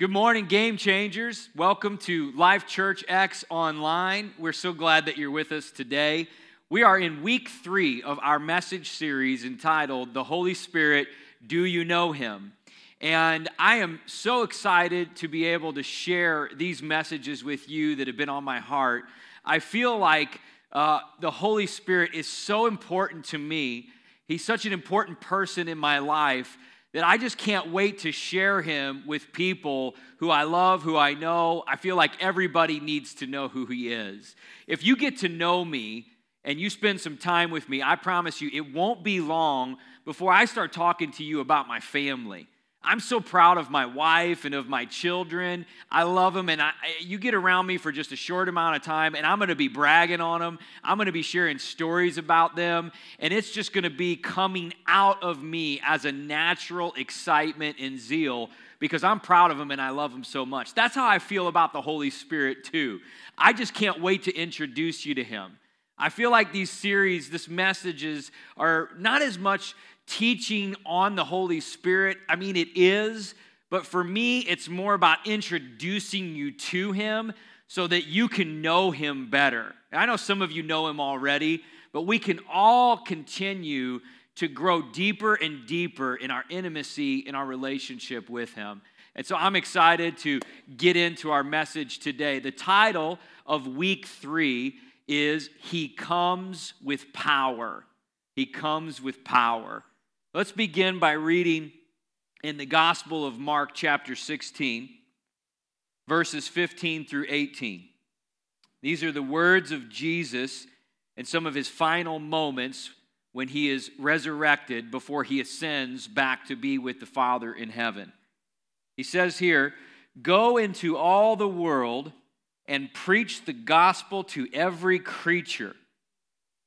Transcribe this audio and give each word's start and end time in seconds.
Good 0.00 0.10
morning, 0.10 0.46
game 0.46 0.76
changers. 0.76 1.48
Welcome 1.56 1.98
to 2.02 2.30
Life 2.36 2.68
Church 2.68 3.04
X 3.08 3.44
Online. 3.50 4.32
We're 4.38 4.52
so 4.52 4.72
glad 4.72 5.06
that 5.06 5.18
you're 5.18 5.32
with 5.32 5.50
us 5.50 5.72
today. 5.72 6.28
We 6.70 6.84
are 6.84 6.96
in 6.96 7.20
week 7.20 7.48
three 7.48 8.04
of 8.04 8.20
our 8.22 8.38
message 8.38 8.90
series 8.90 9.44
entitled 9.44 10.14
The 10.14 10.22
Holy 10.22 10.54
Spirit 10.54 11.08
Do 11.44 11.64
You 11.64 11.84
Know 11.84 12.12
Him? 12.12 12.52
And 13.00 13.48
I 13.58 13.78
am 13.78 13.98
so 14.06 14.44
excited 14.44 15.16
to 15.16 15.26
be 15.26 15.46
able 15.46 15.72
to 15.72 15.82
share 15.82 16.48
these 16.54 16.80
messages 16.80 17.42
with 17.42 17.68
you 17.68 17.96
that 17.96 18.06
have 18.06 18.16
been 18.16 18.28
on 18.28 18.44
my 18.44 18.60
heart. 18.60 19.02
I 19.44 19.58
feel 19.58 19.98
like 19.98 20.40
uh, 20.72 21.00
the 21.20 21.32
Holy 21.32 21.66
Spirit 21.66 22.14
is 22.14 22.28
so 22.28 22.66
important 22.66 23.24
to 23.24 23.38
me. 23.38 23.88
He's 24.28 24.44
such 24.44 24.64
an 24.64 24.72
important 24.72 25.20
person 25.20 25.66
in 25.66 25.76
my 25.76 25.98
life 25.98 26.56
that 26.94 27.04
I 27.04 27.18
just 27.18 27.36
can't 27.36 27.70
wait 27.70 27.98
to 28.00 28.12
share 28.12 28.62
him 28.62 29.04
with 29.06 29.32
people 29.32 29.94
who 30.18 30.30
I 30.30 30.44
love, 30.44 30.82
who 30.82 30.96
I 30.96 31.14
know. 31.14 31.62
I 31.66 31.76
feel 31.76 31.96
like 31.96 32.12
everybody 32.20 32.80
needs 32.80 33.14
to 33.16 33.26
know 33.26 33.48
who 33.48 33.66
he 33.66 33.92
is. 33.92 34.34
If 34.66 34.84
you 34.84 34.96
get 34.96 35.18
to 35.18 35.28
know 35.28 35.64
me 35.64 36.06
and 36.44 36.58
you 36.58 36.70
spend 36.70 37.00
some 37.00 37.18
time 37.18 37.50
with 37.50 37.68
me, 37.68 37.82
I 37.82 37.96
promise 37.96 38.40
you 38.40 38.50
it 38.52 38.72
won't 38.72 39.04
be 39.04 39.20
long 39.20 39.76
before 40.04 40.32
I 40.32 40.46
start 40.46 40.72
talking 40.72 41.12
to 41.12 41.24
you 41.24 41.40
about 41.40 41.68
my 41.68 41.80
family. 41.80 42.48
I'm 42.82 43.00
so 43.00 43.20
proud 43.20 43.58
of 43.58 43.70
my 43.70 43.86
wife 43.86 44.44
and 44.44 44.54
of 44.54 44.68
my 44.68 44.84
children. 44.84 45.66
I 45.90 46.04
love 46.04 46.32
them, 46.32 46.48
and 46.48 46.62
I, 46.62 46.72
you 47.00 47.18
get 47.18 47.34
around 47.34 47.66
me 47.66 47.76
for 47.76 47.90
just 47.90 48.12
a 48.12 48.16
short 48.16 48.48
amount 48.48 48.76
of 48.76 48.82
time, 48.82 49.14
and 49.14 49.26
I'm 49.26 49.38
going 49.38 49.48
to 49.48 49.56
be 49.56 49.68
bragging 49.68 50.20
on 50.20 50.40
them. 50.40 50.58
I'm 50.84 50.96
going 50.96 51.06
to 51.06 51.12
be 51.12 51.22
sharing 51.22 51.58
stories 51.58 52.18
about 52.18 52.56
them, 52.56 52.92
and 53.18 53.34
it's 53.34 53.50
just 53.50 53.72
going 53.72 53.84
to 53.84 53.90
be 53.90 54.16
coming 54.16 54.72
out 54.86 55.22
of 55.22 55.42
me 55.42 55.80
as 55.84 56.04
a 56.04 56.12
natural 56.12 56.94
excitement 56.94 57.76
and 57.80 57.98
zeal 57.98 58.48
because 58.78 59.02
I'm 59.02 59.20
proud 59.20 59.50
of 59.50 59.58
them 59.58 59.72
and 59.72 59.80
I 59.80 59.90
love 59.90 60.12
them 60.12 60.24
so 60.24 60.46
much. 60.46 60.72
That's 60.74 60.94
how 60.94 61.06
I 61.06 61.18
feel 61.18 61.48
about 61.48 61.72
the 61.72 61.82
Holy 61.82 62.10
Spirit, 62.10 62.64
too. 62.64 63.00
I 63.36 63.52
just 63.52 63.74
can't 63.74 64.00
wait 64.00 64.22
to 64.24 64.34
introduce 64.34 65.04
you 65.04 65.16
to 65.16 65.24
Him. 65.24 65.58
I 65.98 66.10
feel 66.10 66.30
like 66.30 66.52
these 66.52 66.70
series, 66.70 67.28
this 67.28 67.48
messages 67.48 68.30
are 68.56 68.90
not 68.96 69.20
as 69.20 69.36
much 69.36 69.74
teaching 70.08 70.74
on 70.84 71.14
the 71.14 71.24
Holy 71.24 71.60
Spirit. 71.60 72.18
I 72.28 72.36
mean, 72.36 72.56
it 72.56 72.68
is, 72.74 73.34
but 73.70 73.86
for 73.86 74.02
me, 74.02 74.40
it's 74.40 74.68
more 74.68 74.94
about 74.94 75.26
introducing 75.26 76.34
you 76.34 76.52
to 76.52 76.92
Him 76.92 77.32
so 77.66 77.86
that 77.86 78.06
you 78.06 78.28
can 78.28 78.62
know 78.62 78.90
Him 78.90 79.30
better. 79.30 79.74
I 79.92 80.06
know 80.06 80.16
some 80.16 80.42
of 80.42 80.50
you 80.50 80.62
know 80.62 80.88
Him 80.88 81.00
already, 81.00 81.62
but 81.92 82.02
we 82.02 82.18
can 82.18 82.40
all 82.50 82.96
continue 82.96 84.00
to 84.36 84.48
grow 84.48 84.82
deeper 84.82 85.34
and 85.34 85.66
deeper 85.66 86.14
in 86.14 86.30
our 86.30 86.44
intimacy, 86.48 87.18
in 87.18 87.34
our 87.34 87.44
relationship 87.44 88.30
with 88.30 88.54
Him. 88.54 88.82
And 89.14 89.26
so 89.26 89.36
I'm 89.36 89.56
excited 89.56 90.16
to 90.18 90.40
get 90.76 90.96
into 90.96 91.30
our 91.30 91.42
message 91.42 91.98
today. 91.98 92.38
The 92.38 92.52
title 92.52 93.18
of 93.46 93.66
week 93.66 94.06
three 94.06 94.76
is 95.08 95.50
He 95.60 95.88
Comes 95.88 96.74
with 96.84 97.12
Power. 97.12 97.84
He 98.36 98.46
comes 98.46 99.02
with 99.02 99.24
power. 99.24 99.82
Let's 100.34 100.52
begin 100.52 100.98
by 100.98 101.12
reading 101.12 101.72
in 102.44 102.58
the 102.58 102.66
Gospel 102.66 103.24
of 103.26 103.38
Mark, 103.38 103.70
chapter 103.72 104.14
16, 104.14 104.90
verses 106.06 106.46
15 106.46 107.06
through 107.06 107.24
18. 107.30 107.88
These 108.82 109.02
are 109.02 109.10
the 109.10 109.22
words 109.22 109.72
of 109.72 109.88
Jesus 109.88 110.66
in 111.16 111.24
some 111.24 111.46
of 111.46 111.54
his 111.54 111.66
final 111.66 112.18
moments 112.18 112.90
when 113.32 113.48
he 113.48 113.70
is 113.70 113.90
resurrected 113.98 114.90
before 114.90 115.24
he 115.24 115.40
ascends 115.40 116.06
back 116.06 116.46
to 116.48 116.56
be 116.56 116.76
with 116.76 117.00
the 117.00 117.06
Father 117.06 117.54
in 117.54 117.70
heaven. 117.70 118.12
He 118.98 119.04
says 119.04 119.38
here, 119.38 119.72
Go 120.20 120.58
into 120.58 120.98
all 120.98 121.36
the 121.36 121.48
world 121.48 122.12
and 122.66 122.92
preach 122.92 123.46
the 123.46 123.54
gospel 123.54 124.24
to 124.24 124.46
every 124.52 124.98
creature. 124.98 125.74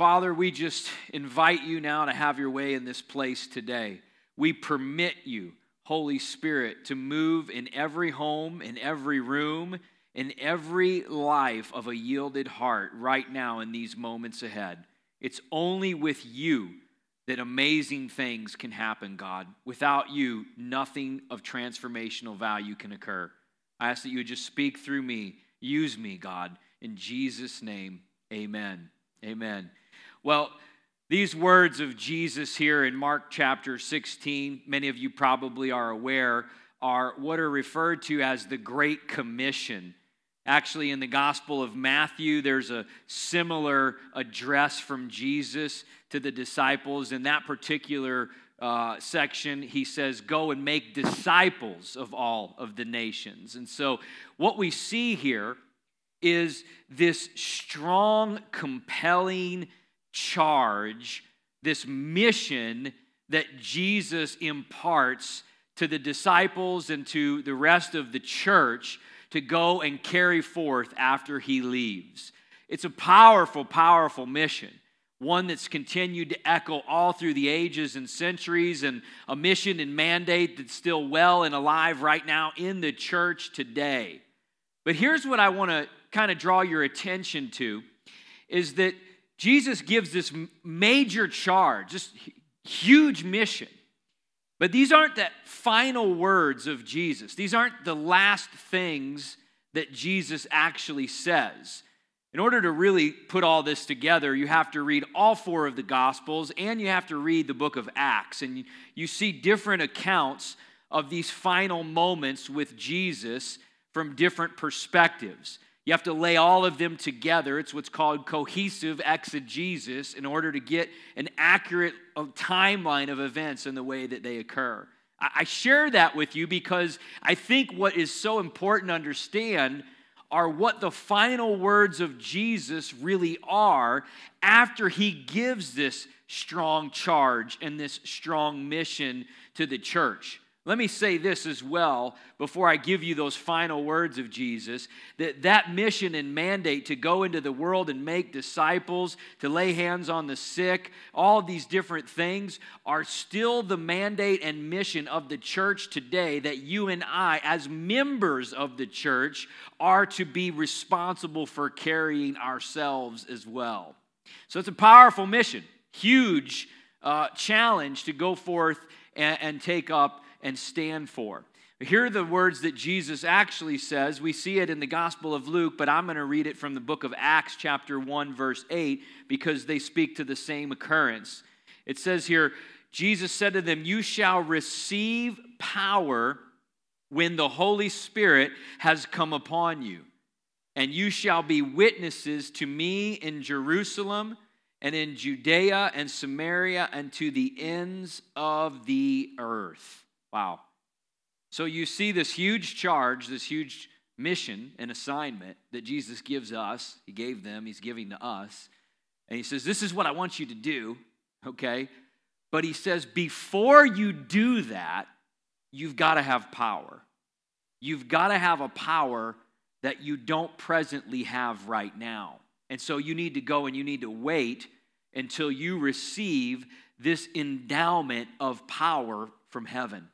Father, 0.00 0.32
we 0.32 0.50
just 0.50 0.88
invite 1.12 1.62
you 1.62 1.78
now 1.78 2.06
to 2.06 2.12
have 2.14 2.38
your 2.38 2.48
way 2.48 2.72
in 2.72 2.86
this 2.86 3.02
place 3.02 3.46
today. 3.46 4.00
We 4.34 4.54
permit 4.54 5.12
you, 5.26 5.52
Holy 5.82 6.18
Spirit, 6.18 6.86
to 6.86 6.94
move 6.94 7.50
in 7.50 7.68
every 7.74 8.10
home, 8.10 8.62
in 8.62 8.78
every 8.78 9.20
room, 9.20 9.78
in 10.14 10.32
every 10.40 11.02
life 11.02 11.70
of 11.74 11.86
a 11.86 11.94
yielded 11.94 12.48
heart 12.48 12.92
right 12.94 13.30
now 13.30 13.60
in 13.60 13.72
these 13.72 13.94
moments 13.94 14.42
ahead. 14.42 14.86
It's 15.20 15.42
only 15.52 15.92
with 15.92 16.24
you 16.24 16.70
that 17.26 17.38
amazing 17.38 18.08
things 18.08 18.56
can 18.56 18.70
happen, 18.70 19.16
God. 19.16 19.48
Without 19.66 20.08
you, 20.08 20.46
nothing 20.56 21.20
of 21.30 21.42
transformational 21.42 22.38
value 22.38 22.74
can 22.74 22.92
occur. 22.92 23.30
I 23.78 23.90
ask 23.90 24.04
that 24.04 24.08
you 24.08 24.20
would 24.20 24.26
just 24.26 24.46
speak 24.46 24.78
through 24.78 25.02
me. 25.02 25.34
Use 25.60 25.98
me, 25.98 26.16
God. 26.16 26.56
In 26.80 26.96
Jesus' 26.96 27.60
name, 27.60 28.00
amen. 28.32 28.88
Amen. 29.22 29.70
Well, 30.22 30.50
these 31.08 31.34
words 31.34 31.80
of 31.80 31.96
Jesus 31.96 32.54
here 32.54 32.84
in 32.84 32.94
Mark 32.94 33.30
chapter 33.30 33.78
16, 33.78 34.60
many 34.66 34.88
of 34.88 34.98
you 34.98 35.08
probably 35.08 35.70
are 35.70 35.88
aware, 35.88 36.44
are 36.82 37.14
what 37.16 37.40
are 37.40 37.48
referred 37.48 38.02
to 38.02 38.20
as 38.20 38.44
the 38.44 38.58
Great 38.58 39.08
Commission. 39.08 39.94
Actually, 40.44 40.90
in 40.90 41.00
the 41.00 41.06
Gospel 41.06 41.62
of 41.62 41.74
Matthew, 41.74 42.42
there's 42.42 42.70
a 42.70 42.84
similar 43.06 43.96
address 44.14 44.78
from 44.78 45.08
Jesus 45.08 45.84
to 46.10 46.20
the 46.20 46.30
disciples. 46.30 47.12
In 47.12 47.22
that 47.22 47.46
particular 47.46 48.28
uh, 48.58 49.00
section, 49.00 49.62
he 49.62 49.86
says, 49.86 50.20
Go 50.20 50.50
and 50.50 50.66
make 50.66 50.92
disciples 50.92 51.96
of 51.96 52.12
all 52.12 52.54
of 52.58 52.76
the 52.76 52.84
nations. 52.84 53.54
And 53.54 53.66
so, 53.66 54.00
what 54.36 54.58
we 54.58 54.70
see 54.70 55.14
here 55.14 55.56
is 56.20 56.62
this 56.90 57.30
strong, 57.34 58.40
compelling, 58.52 59.68
charge, 60.12 61.24
this 61.62 61.86
mission 61.86 62.92
that 63.28 63.58
Jesus 63.58 64.36
imparts 64.40 65.42
to 65.76 65.86
the 65.86 65.98
disciples 65.98 66.90
and 66.90 67.06
to 67.08 67.42
the 67.42 67.54
rest 67.54 67.94
of 67.94 68.12
the 68.12 68.20
church 68.20 68.98
to 69.30 69.40
go 69.40 69.80
and 69.80 70.02
carry 70.02 70.42
forth 70.42 70.92
after 70.96 71.38
he 71.38 71.62
leaves. 71.62 72.32
It's 72.68 72.84
a 72.84 72.90
powerful, 72.90 73.64
powerful 73.64 74.26
mission, 74.26 74.70
one 75.18 75.46
that's 75.46 75.68
continued 75.68 76.30
to 76.30 76.48
echo 76.48 76.82
all 76.88 77.12
through 77.12 77.34
the 77.34 77.48
ages 77.48 77.96
and 77.96 78.08
centuries, 78.08 78.82
and 78.82 79.02
a 79.28 79.36
mission 79.36 79.80
and 79.80 79.94
mandate 79.94 80.56
that's 80.56 80.74
still 80.74 81.06
well 81.06 81.44
and 81.44 81.54
alive 81.54 82.02
right 82.02 82.24
now 82.24 82.52
in 82.56 82.80
the 82.80 82.92
church 82.92 83.52
today. 83.52 84.20
But 84.84 84.96
here's 84.96 85.26
what 85.26 85.40
I 85.40 85.50
want 85.50 85.70
to 85.70 85.88
kind 86.10 86.30
of 86.30 86.38
draw 86.38 86.62
your 86.62 86.82
attention 86.82 87.50
to 87.52 87.82
is 88.48 88.74
that 88.74 88.94
Jesus 89.40 89.80
gives 89.80 90.12
this 90.12 90.34
major 90.62 91.26
charge, 91.26 91.92
this 91.92 92.10
huge 92.62 93.24
mission. 93.24 93.68
But 94.58 94.70
these 94.70 94.92
aren't 94.92 95.16
the 95.16 95.28
final 95.46 96.14
words 96.14 96.66
of 96.66 96.84
Jesus. 96.84 97.34
These 97.34 97.54
aren't 97.54 97.86
the 97.86 97.96
last 97.96 98.50
things 98.50 99.38
that 99.72 99.94
Jesus 99.94 100.46
actually 100.50 101.06
says. 101.06 101.82
In 102.34 102.38
order 102.38 102.60
to 102.60 102.70
really 102.70 103.12
put 103.12 103.42
all 103.42 103.62
this 103.62 103.86
together, 103.86 104.36
you 104.36 104.46
have 104.46 104.72
to 104.72 104.82
read 104.82 105.06
all 105.14 105.34
four 105.34 105.66
of 105.66 105.74
the 105.74 105.82
Gospels 105.82 106.52
and 106.58 106.78
you 106.78 106.88
have 106.88 107.06
to 107.06 107.16
read 107.16 107.46
the 107.46 107.54
book 107.54 107.76
of 107.76 107.88
Acts. 107.96 108.42
And 108.42 108.66
you 108.94 109.06
see 109.06 109.32
different 109.32 109.80
accounts 109.80 110.56
of 110.90 111.08
these 111.08 111.30
final 111.30 111.82
moments 111.82 112.50
with 112.50 112.76
Jesus 112.76 113.58
from 113.94 114.16
different 114.16 114.58
perspectives. 114.58 115.58
You 115.84 115.92
have 115.92 116.02
to 116.04 116.12
lay 116.12 116.36
all 116.36 116.64
of 116.64 116.78
them 116.78 116.96
together. 116.96 117.58
It's 117.58 117.72
what's 117.72 117.88
called 117.88 118.26
cohesive 118.26 119.00
exegesis 119.04 120.14
in 120.14 120.26
order 120.26 120.52
to 120.52 120.60
get 120.60 120.90
an 121.16 121.28
accurate 121.38 121.94
uh, 122.16 122.24
timeline 122.34 123.10
of 123.10 123.18
events 123.18 123.66
and 123.66 123.76
the 123.76 123.82
way 123.82 124.06
that 124.06 124.22
they 124.22 124.38
occur. 124.38 124.86
I 125.20 125.44
share 125.44 125.90
that 125.90 126.16
with 126.16 126.34
you 126.34 126.46
because 126.46 126.98
I 127.22 127.34
think 127.34 127.72
what 127.72 127.94
is 127.94 128.14
so 128.14 128.38
important 128.38 128.88
to 128.88 128.94
understand 128.94 129.84
are 130.30 130.48
what 130.48 130.80
the 130.80 130.90
final 130.90 131.56
words 131.56 132.00
of 132.00 132.18
Jesus 132.18 132.94
really 132.94 133.36
are 133.46 134.04
after 134.42 134.88
he 134.88 135.10
gives 135.10 135.74
this 135.74 136.06
strong 136.28 136.90
charge 136.90 137.58
and 137.60 137.78
this 137.78 138.00
strong 138.04 138.68
mission 138.68 139.26
to 139.54 139.66
the 139.66 139.78
church. 139.78 140.40
Let 140.66 140.76
me 140.76 140.88
say 140.88 141.16
this 141.16 141.46
as 141.46 141.62
well 141.62 142.16
before 142.36 142.68
I 142.68 142.76
give 142.76 143.02
you 143.02 143.14
those 143.14 143.34
final 143.34 143.82
words 143.82 144.18
of 144.18 144.28
Jesus 144.28 144.88
that 145.16 145.40
that 145.42 145.72
mission 145.72 146.14
and 146.14 146.34
mandate 146.34 146.86
to 146.86 146.96
go 146.96 147.22
into 147.22 147.40
the 147.40 147.50
world 147.50 147.88
and 147.88 148.04
make 148.04 148.30
disciples, 148.30 149.16
to 149.38 149.48
lay 149.48 149.72
hands 149.72 150.10
on 150.10 150.26
the 150.26 150.36
sick, 150.36 150.92
all 151.14 151.40
these 151.40 151.64
different 151.64 152.10
things 152.10 152.60
are 152.84 153.04
still 153.04 153.62
the 153.62 153.78
mandate 153.78 154.42
and 154.42 154.68
mission 154.68 155.08
of 155.08 155.30
the 155.30 155.38
church 155.38 155.88
today 155.88 156.40
that 156.40 156.58
you 156.58 156.88
and 156.88 157.04
I 157.06 157.40
as 157.42 157.66
members 157.66 158.52
of 158.52 158.76
the 158.76 158.86
church 158.86 159.48
are 159.80 160.04
to 160.06 160.26
be 160.26 160.50
responsible 160.50 161.46
for 161.46 161.70
carrying 161.70 162.36
ourselves 162.36 163.24
as 163.30 163.46
well. 163.46 163.94
So 164.48 164.58
it's 164.58 164.68
a 164.68 164.72
powerful 164.72 165.26
mission, 165.26 165.64
huge 165.92 166.68
uh, 167.02 167.28
challenge 167.28 168.04
to 168.04 168.12
go 168.12 168.34
forth 168.34 168.78
and, 169.16 169.38
and 169.40 169.62
take 169.62 169.90
up 169.90 170.22
and 170.42 170.58
stand 170.58 171.08
for. 171.10 171.44
Here 171.80 172.04
are 172.04 172.10
the 172.10 172.24
words 172.24 172.60
that 172.60 172.74
Jesus 172.74 173.24
actually 173.24 173.78
says. 173.78 174.20
We 174.20 174.34
see 174.34 174.58
it 174.58 174.68
in 174.68 174.80
the 174.80 174.86
Gospel 174.86 175.34
of 175.34 175.48
Luke, 175.48 175.78
but 175.78 175.88
I'm 175.88 176.04
going 176.04 176.16
to 176.16 176.24
read 176.24 176.46
it 176.46 176.58
from 176.58 176.74
the 176.74 176.80
book 176.80 177.04
of 177.04 177.14
Acts, 177.16 177.56
chapter 177.56 177.98
1, 177.98 178.34
verse 178.34 178.66
8, 178.68 179.00
because 179.28 179.64
they 179.64 179.78
speak 179.78 180.16
to 180.16 180.24
the 180.24 180.36
same 180.36 180.72
occurrence. 180.72 181.42
It 181.86 181.98
says 181.98 182.26
here, 182.26 182.52
Jesus 182.92 183.32
said 183.32 183.54
to 183.54 183.62
them, 183.62 183.84
You 183.84 184.02
shall 184.02 184.40
receive 184.40 185.40
power 185.58 186.38
when 187.08 187.36
the 187.36 187.48
Holy 187.48 187.88
Spirit 187.88 188.52
has 188.78 189.06
come 189.06 189.32
upon 189.32 189.80
you, 189.80 190.00
and 190.76 190.90
you 190.90 191.08
shall 191.08 191.42
be 191.42 191.62
witnesses 191.62 192.50
to 192.52 192.66
me 192.66 193.14
in 193.14 193.42
Jerusalem 193.42 194.36
and 194.82 194.94
in 194.94 195.16
Judea 195.16 195.92
and 195.94 196.10
Samaria 196.10 196.88
and 196.92 197.10
to 197.14 197.30
the 197.30 197.54
ends 197.58 198.20
of 198.36 198.86
the 198.86 199.30
earth. 199.38 200.04
Wow. 200.32 200.60
So 201.50 201.64
you 201.64 201.86
see 201.86 202.12
this 202.12 202.32
huge 202.32 202.76
charge, 202.76 203.26
this 203.26 203.44
huge 203.44 203.88
mission 204.16 204.72
and 204.78 204.90
assignment 204.90 205.56
that 205.72 205.82
Jesus 205.82 206.20
gives 206.20 206.52
us. 206.52 206.98
He 207.06 207.12
gave 207.12 207.42
them, 207.42 207.66
He's 207.66 207.80
giving 207.80 208.10
to 208.10 208.24
us. 208.24 208.68
And 209.28 209.36
He 209.36 209.42
says, 209.42 209.64
This 209.64 209.82
is 209.82 209.92
what 209.92 210.06
I 210.06 210.12
want 210.12 210.38
you 210.38 210.46
to 210.46 210.54
do, 210.54 210.96
okay? 211.46 211.88
But 212.52 212.64
He 212.64 212.72
says, 212.72 213.04
Before 213.04 213.84
you 213.84 214.12
do 214.12 214.62
that, 214.62 215.06
you've 215.72 215.96
got 215.96 216.14
to 216.14 216.22
have 216.22 216.52
power. 216.52 217.02
You've 217.80 218.08
got 218.08 218.28
to 218.28 218.38
have 218.38 218.60
a 218.60 218.68
power 218.68 219.34
that 219.82 220.02
you 220.02 220.16
don't 220.16 220.56
presently 220.58 221.22
have 221.24 221.68
right 221.68 221.96
now. 221.96 222.40
And 222.68 222.80
so 222.80 222.98
you 222.98 223.14
need 223.14 223.34
to 223.34 223.40
go 223.40 223.66
and 223.66 223.74
you 223.74 223.82
need 223.82 224.02
to 224.02 224.10
wait 224.10 224.68
until 225.14 225.50
you 225.50 225.78
receive 225.78 226.66
this 226.98 227.26
endowment 227.34 228.28
of 228.38 228.66
power 228.68 229.30
from 229.48 229.64
heaven. 229.64 230.08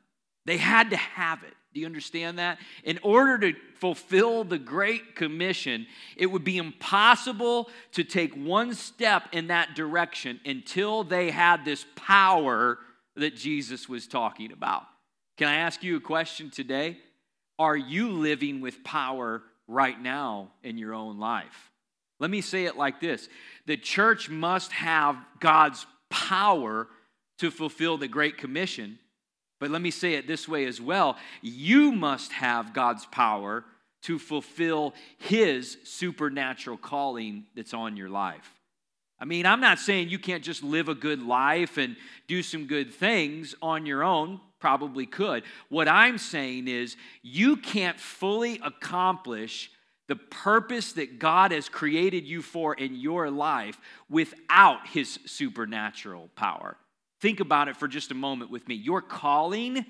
They 0.47 0.57
had 0.57 0.91
to 0.91 0.97
have 0.97 1.43
it. 1.43 1.53
Do 1.73 1.81
you 1.81 1.85
understand 1.85 2.39
that? 2.39 2.57
In 2.85 2.99
order 3.03 3.37
to 3.51 3.59
fulfill 3.75 4.45
the 4.45 4.57
Great 4.57 5.13
Commission, 5.13 5.85
it 6.15 6.27
would 6.27 6.45
be 6.45 6.57
impossible 6.57 7.69
to 7.91 8.05
take 8.05 8.33
one 8.33 8.73
step 8.73 9.23
in 9.33 9.47
that 9.47 9.75
direction 9.75 10.39
until 10.45 11.03
they 11.03 11.31
had 11.31 11.65
this 11.65 11.85
power 11.95 12.79
that 13.17 13.35
Jesus 13.35 13.89
was 13.89 14.07
talking 14.07 14.53
about. 14.53 14.83
Can 15.37 15.49
I 15.49 15.57
ask 15.57 15.83
you 15.83 15.97
a 15.97 16.01
question 16.01 16.49
today? 16.49 16.97
Are 17.59 17.77
you 17.77 18.11
living 18.11 18.61
with 18.61 18.85
power 18.85 19.43
right 19.67 20.01
now 20.01 20.51
in 20.63 20.77
your 20.77 20.93
own 20.93 21.19
life? 21.19 21.71
Let 22.19 22.31
me 22.31 22.39
say 22.39 22.65
it 22.65 22.77
like 22.77 23.01
this 23.01 23.27
the 23.65 23.77
church 23.77 24.29
must 24.29 24.71
have 24.71 25.17
God's 25.41 25.85
power 26.09 26.87
to 27.39 27.51
fulfill 27.51 27.97
the 27.97 28.07
Great 28.07 28.37
Commission 28.37 28.97
but 29.59 29.71
let 29.71 29.81
me 29.81 29.91
say 29.91 30.13
it 30.13 30.27
this 30.27 30.47
way 30.47 30.65
as 30.65 30.79
well 30.79 31.17
you 31.41 31.91
must 31.91 32.31
have 32.33 32.73
God's 32.73 33.05
power 33.07 33.65
to 34.03 34.19
fulfill 34.19 34.93
His 35.17 35.77
supernatural 35.83 36.77
calling 36.77 37.45
that's 37.55 37.73
on 37.73 37.97
your 37.97 38.09
life. 38.09 38.53
I 39.19 39.25
mean, 39.25 39.45
I'm 39.45 39.61
not 39.61 39.79
saying 39.79 40.09
you 40.09 40.19
can't 40.19 40.43
just 40.43 40.63
live 40.63 40.89
a 40.89 40.95
good 40.95 41.23
life 41.23 41.77
and 41.77 41.95
do 42.27 42.43
some 42.43 42.67
good 42.67 42.93
things 42.93 43.55
on 43.61 43.85
your 43.85 44.03
own, 44.03 44.39
probably 44.59 45.07
could. 45.07 45.43
What 45.69 45.87
I'm 45.87 46.19
saying 46.19 46.67
is 46.67 46.95
you 47.23 47.57
can't 47.57 47.99
fully 47.99 48.59
accomplish 48.63 49.71
the 50.07 50.15
purpose 50.15 50.93
that 50.93 51.19
God 51.19 51.51
has 51.51 51.67
created 51.67 52.25
you 52.25 52.41
for 52.41 52.73
in 52.75 52.95
your 52.95 53.29
life 53.29 53.77
without 54.09 54.87
His 54.87 55.19
supernatural 55.25 56.29
power. 56.35 56.77
Think 57.19 57.39
about 57.39 57.67
it 57.67 57.77
for 57.77 57.87
just 57.87 58.11
a 58.11 58.15
moment 58.15 58.51
with 58.51 58.67
me. 58.67 58.75
Your 58.75 59.01
calling 59.01 59.85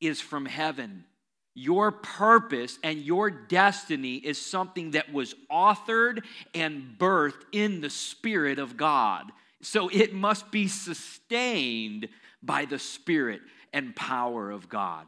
is 0.00 0.20
from 0.20 0.46
heaven. 0.46 1.04
Your 1.54 1.90
purpose 1.90 2.78
and 2.82 2.98
your 2.98 3.30
destiny 3.30 4.16
is 4.16 4.38
something 4.38 4.90
that 4.90 5.12
was 5.12 5.34
authored 5.50 6.22
and 6.54 6.96
birthed 6.98 7.44
in 7.52 7.80
the 7.80 7.90
Spirit 7.90 8.58
of 8.58 8.76
God. 8.76 9.32
So 9.62 9.88
it 9.88 10.12
must 10.12 10.50
be 10.50 10.68
sustained 10.68 12.08
by 12.42 12.66
the 12.66 12.78
Spirit 12.78 13.40
and 13.72 13.96
power 13.96 14.50
of 14.50 14.68
God. 14.68 15.06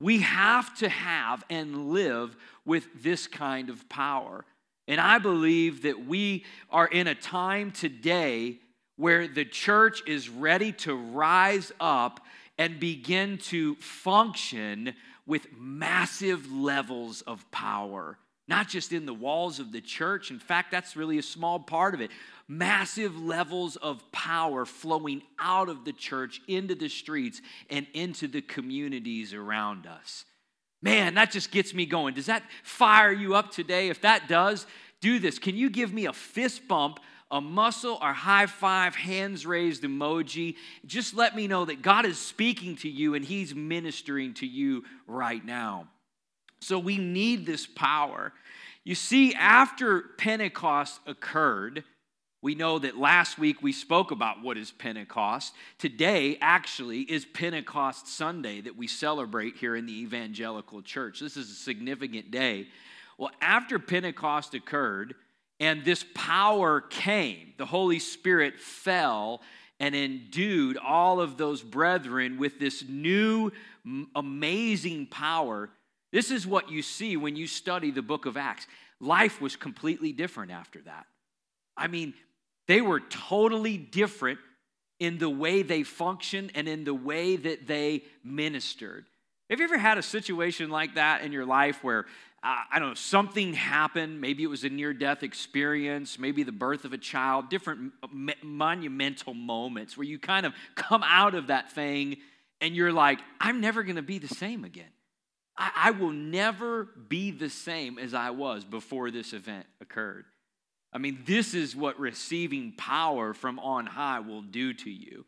We 0.00 0.20
have 0.20 0.74
to 0.78 0.88
have 0.88 1.44
and 1.50 1.90
live 1.90 2.34
with 2.64 3.02
this 3.02 3.26
kind 3.26 3.68
of 3.68 3.86
power. 3.88 4.46
And 4.88 5.00
I 5.00 5.18
believe 5.18 5.82
that 5.82 6.06
we 6.06 6.44
are 6.70 6.86
in 6.86 7.06
a 7.06 7.14
time 7.14 7.70
today 7.72 8.58
where 9.00 9.26
the 9.26 9.46
church 9.46 10.02
is 10.06 10.28
ready 10.28 10.72
to 10.72 10.94
rise 10.94 11.72
up 11.80 12.20
and 12.58 12.78
begin 12.78 13.38
to 13.38 13.74
function 13.76 14.94
with 15.24 15.46
massive 15.58 16.52
levels 16.52 17.22
of 17.22 17.50
power. 17.50 18.18
Not 18.46 18.68
just 18.68 18.92
in 18.92 19.06
the 19.06 19.14
walls 19.14 19.58
of 19.58 19.72
the 19.72 19.80
church. 19.80 20.30
In 20.30 20.38
fact, 20.38 20.70
that's 20.70 20.96
really 20.96 21.16
a 21.16 21.22
small 21.22 21.58
part 21.58 21.94
of 21.94 22.02
it. 22.02 22.10
Massive 22.46 23.18
levels 23.18 23.76
of 23.76 24.02
power 24.12 24.66
flowing 24.66 25.22
out 25.38 25.70
of 25.70 25.86
the 25.86 25.94
church 25.94 26.42
into 26.46 26.74
the 26.74 26.88
streets 26.90 27.40
and 27.70 27.86
into 27.94 28.28
the 28.28 28.42
communities 28.42 29.32
around 29.32 29.86
us. 29.86 30.26
Man, 30.82 31.14
that 31.14 31.30
just 31.30 31.50
gets 31.50 31.72
me 31.72 31.86
going. 31.86 32.12
Does 32.12 32.26
that 32.26 32.42
fire 32.64 33.12
you 33.12 33.34
up 33.34 33.50
today? 33.50 33.88
If 33.88 34.02
that 34.02 34.28
does, 34.28 34.66
do 35.00 35.18
this. 35.18 35.38
Can 35.38 35.56
you 35.56 35.70
give 35.70 35.90
me 35.90 36.04
a 36.04 36.12
fist 36.12 36.68
bump 36.68 37.00
a 37.30 37.40
muscle 37.40 37.98
or 38.00 38.12
high 38.12 38.46
five, 38.46 38.94
hands 38.94 39.46
raised 39.46 39.82
emoji. 39.82 40.56
Just 40.84 41.14
let 41.14 41.36
me 41.36 41.46
know 41.46 41.64
that 41.64 41.82
God 41.82 42.04
is 42.04 42.18
speaking 42.18 42.76
to 42.76 42.88
you 42.88 43.14
and 43.14 43.24
He's 43.24 43.54
ministering 43.54 44.34
to 44.34 44.46
you 44.46 44.84
right 45.06 45.44
now. 45.44 45.88
So 46.60 46.78
we 46.78 46.98
need 46.98 47.46
this 47.46 47.66
power. 47.66 48.32
You 48.84 48.94
see, 48.94 49.34
after 49.34 50.02
Pentecost 50.18 51.00
occurred, 51.06 51.84
we 52.42 52.54
know 52.54 52.78
that 52.78 52.96
last 52.96 53.38
week 53.38 53.62
we 53.62 53.72
spoke 53.72 54.10
about 54.10 54.42
what 54.42 54.56
is 54.56 54.70
Pentecost. 54.70 55.54
Today, 55.78 56.38
actually, 56.40 57.02
is 57.02 57.26
Pentecost 57.26 58.08
Sunday 58.08 58.62
that 58.62 58.76
we 58.76 58.86
celebrate 58.86 59.56
here 59.56 59.76
in 59.76 59.84
the 59.84 60.00
evangelical 60.00 60.80
church. 60.80 61.20
This 61.20 61.36
is 61.36 61.50
a 61.50 61.54
significant 61.54 62.30
day. 62.30 62.68
Well, 63.18 63.30
after 63.42 63.78
Pentecost 63.78 64.54
occurred, 64.54 65.14
and 65.60 65.84
this 65.84 66.04
power 66.14 66.80
came. 66.80 67.52
The 67.58 67.66
Holy 67.66 67.98
Spirit 67.98 68.58
fell 68.58 69.42
and 69.78 69.94
endued 69.94 70.78
all 70.78 71.20
of 71.20 71.36
those 71.36 71.62
brethren 71.62 72.38
with 72.38 72.58
this 72.58 72.82
new, 72.88 73.52
amazing 74.16 75.06
power. 75.06 75.70
This 76.12 76.30
is 76.30 76.46
what 76.46 76.70
you 76.70 76.82
see 76.82 77.16
when 77.16 77.36
you 77.36 77.46
study 77.46 77.90
the 77.90 78.02
book 78.02 78.26
of 78.26 78.36
Acts. 78.36 78.66
Life 79.00 79.40
was 79.40 79.56
completely 79.56 80.12
different 80.12 80.50
after 80.50 80.80
that. 80.82 81.06
I 81.76 81.86
mean, 81.86 82.14
they 82.66 82.80
were 82.80 83.00
totally 83.00 83.78
different 83.78 84.38
in 84.98 85.18
the 85.18 85.30
way 85.30 85.62
they 85.62 85.82
functioned 85.82 86.52
and 86.54 86.68
in 86.68 86.84
the 86.84 86.94
way 86.94 87.36
that 87.36 87.66
they 87.66 88.02
ministered. 88.22 89.06
Have 89.48 89.58
you 89.58 89.64
ever 89.64 89.78
had 89.78 89.98
a 89.98 90.02
situation 90.02 90.70
like 90.70 90.94
that 90.94 91.22
in 91.22 91.32
your 91.32 91.46
life 91.46 91.82
where 91.82 92.06
uh, 92.42 92.56
I 92.72 92.78
don't 92.78 92.88
know, 92.88 92.94
something 92.94 93.52
happened. 93.52 94.20
Maybe 94.20 94.42
it 94.42 94.46
was 94.46 94.64
a 94.64 94.70
near 94.70 94.94
death 94.94 95.22
experience, 95.22 96.18
maybe 96.18 96.42
the 96.42 96.52
birth 96.52 96.84
of 96.86 96.92
a 96.92 96.98
child, 96.98 97.50
different 97.50 97.92
monumental 98.42 99.34
moments 99.34 99.96
where 99.96 100.06
you 100.06 100.18
kind 100.18 100.46
of 100.46 100.54
come 100.74 101.02
out 101.04 101.34
of 101.34 101.48
that 101.48 101.72
thing 101.72 102.16
and 102.62 102.74
you're 102.74 102.92
like, 102.92 103.18
I'm 103.40 103.60
never 103.60 103.82
going 103.82 103.96
to 103.96 104.02
be 104.02 104.18
the 104.18 104.28
same 104.28 104.64
again. 104.64 104.90
I, 105.56 105.70
I 105.76 105.90
will 105.90 106.12
never 106.12 106.84
be 107.08 107.30
the 107.30 107.50
same 107.50 107.98
as 107.98 108.14
I 108.14 108.30
was 108.30 108.64
before 108.64 109.10
this 109.10 109.34
event 109.34 109.66
occurred. 109.80 110.24
I 110.92 110.98
mean, 110.98 111.20
this 111.26 111.54
is 111.54 111.76
what 111.76 112.00
receiving 112.00 112.72
power 112.76 113.34
from 113.34 113.58
on 113.58 113.86
high 113.86 114.20
will 114.20 114.42
do 114.42 114.72
to 114.72 114.90
you. 114.90 115.24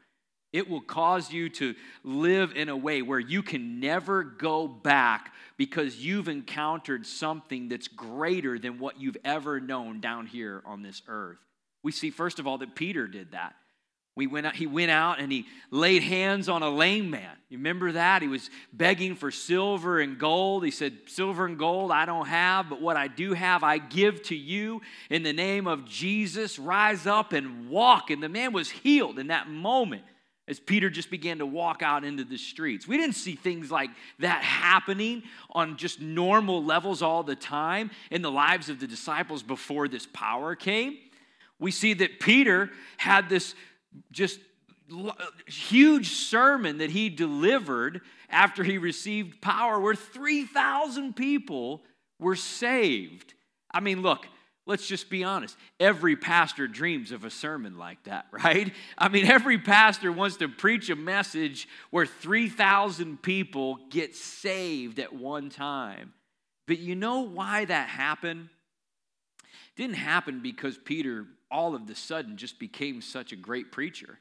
It 0.52 0.68
will 0.68 0.82
cause 0.82 1.32
you 1.32 1.49
to 1.50 1.75
live 2.04 2.52
in 2.54 2.68
a 2.68 2.76
way 2.76 3.00
where 3.00 3.18
you 3.18 3.42
can 3.42 3.80
never 3.80 4.23
go 4.23 4.68
back 4.68 5.32
because 5.56 5.97
you've 5.97 6.28
encountered 6.28 7.06
something 7.06 7.68
that's 7.68 7.88
greater 7.88 8.59
than 8.59 8.78
what 8.78 9.00
you've 9.00 9.16
ever 9.25 9.61
known 9.61 10.00
down 10.00 10.26
here 10.26 10.62
on 10.66 10.82
this 10.82 11.00
earth. 11.09 11.38
We 11.82 11.90
see, 11.90 12.11
first 12.11 12.38
of 12.38 12.47
all, 12.47 12.59
that 12.59 12.75
Peter 12.75 13.06
did 13.06 13.32
that. 13.32 13.54
We 14.14 14.26
went 14.26 14.47
out, 14.47 14.54
he 14.54 14.66
went 14.66 14.90
out 14.90 15.21
and 15.21 15.32
he 15.32 15.47
laid 15.71 16.02
hands 16.02 16.50
on 16.50 16.62
a 16.62 16.68
lame 16.68 17.09
man. 17.09 17.35
You 17.49 17.56
remember 17.56 17.92
that? 17.92 18.21
He 18.21 18.28
was 18.28 18.50
begging 18.71 19.16
for 19.16 19.30
silver 19.30 20.00
and 20.00 20.18
gold. 20.18 20.66
He 20.66 20.71
said, 20.71 20.99
Silver 21.06 21.47
and 21.47 21.59
gold 21.59 21.90
I 21.90 22.04
don't 22.04 22.28
have, 22.28 22.68
but 22.68 22.82
what 22.82 22.99
I 22.99 23.09
do 23.09 23.32
have 23.32 23.64
I 23.64 23.78
give 23.78 24.23
to 24.25 24.37
you 24.37 24.82
in 25.09 25.23
the 25.23 25.32
name 25.32 25.66
of 25.66 25.87
Jesus. 25.87 26.59
Rise 26.59 27.06
up 27.06 27.32
and 27.32 27.71
walk. 27.71 28.11
And 28.11 28.23
the 28.23 28.28
man 28.28 28.52
was 28.52 28.68
healed 28.68 29.18
in 29.18 29.28
that 29.28 29.49
moment 29.49 30.02
as 30.49 30.59
Peter 30.59 30.91
just 30.91 31.11
began 31.11 31.39
to 31.39 31.47
walk 31.47 31.83
out 31.83 32.05
into 32.05 32.25
the 32.25 32.37
streets. 32.37 32.89
We 32.89 32.97
didn't 32.97 33.15
see 33.15 33.37
things 33.37 33.71
like 33.71 33.91
that 34.19 34.43
happening 34.43 35.23
on 35.51 35.77
just 35.77 36.01
normal 36.01 36.65
levels 36.65 37.01
all 37.01 37.23
the 37.23 37.37
time 37.37 37.91
in 38.11 38.23
the 38.23 38.31
lives 38.31 38.69
of 38.69 38.81
the 38.81 38.87
disciples 38.87 39.43
before 39.43 39.87
this 39.87 40.07
power 40.13 40.57
came. 40.57 40.99
We 41.59 41.71
see 41.71 41.95
that 41.95 42.19
Peter 42.19 42.71
had 42.97 43.29
this 43.29 43.55
just 44.11 44.41
huge 45.47 46.09
sermon 46.11 46.79
that 46.79 46.91
he 46.91 47.09
delivered 47.09 48.01
after 48.29 48.65
he 48.65 48.79
received 48.79 49.41
power 49.41 49.81
where 49.81 49.95
3,000 49.95 51.15
people 51.15 51.83
were 52.19 52.37
saved. 52.37 53.35
I 53.73 53.81
mean, 53.81 54.03
look, 54.03 54.27
let's 54.66 54.87
just 54.87 55.11
be 55.11 55.25
honest. 55.25 55.57
Every 55.81 56.16
pastor 56.16 56.69
dreams 56.69 57.12
of 57.12 57.25
a 57.25 57.31
sermon 57.31 57.78
like 57.78 58.02
that, 58.04 58.26
right? 58.33 58.73
I 58.97 59.09
mean, 59.09 59.26
every 59.26 59.59
pastor 59.59 60.12
wants 60.12 60.37
to 60.38 60.49
preach 60.49 60.90
a 60.90 60.97
message 60.97 61.69
where 61.90 62.07
3,000 62.07 63.23
people 63.23 63.78
get 63.90 64.14
saved 64.14 64.99
at 64.99 65.12
one 65.12 65.50
time. 65.50 66.12
But 66.66 66.78
you 66.78 66.95
know 66.95 67.21
why 67.21 67.64
that 67.64 67.88
happened? 67.88 68.49
It 69.42 69.81
didn't 69.81 69.97
happen 69.97 70.40
because 70.42 70.78
Peter 70.78 71.26
all 71.50 71.75
of 71.75 71.87
the 71.87 71.95
sudden 71.95 72.37
just 72.37 72.59
became 72.59 73.02
such 73.02 73.33
a 73.33 73.37
great 73.37 73.71
preacher. 73.71 74.19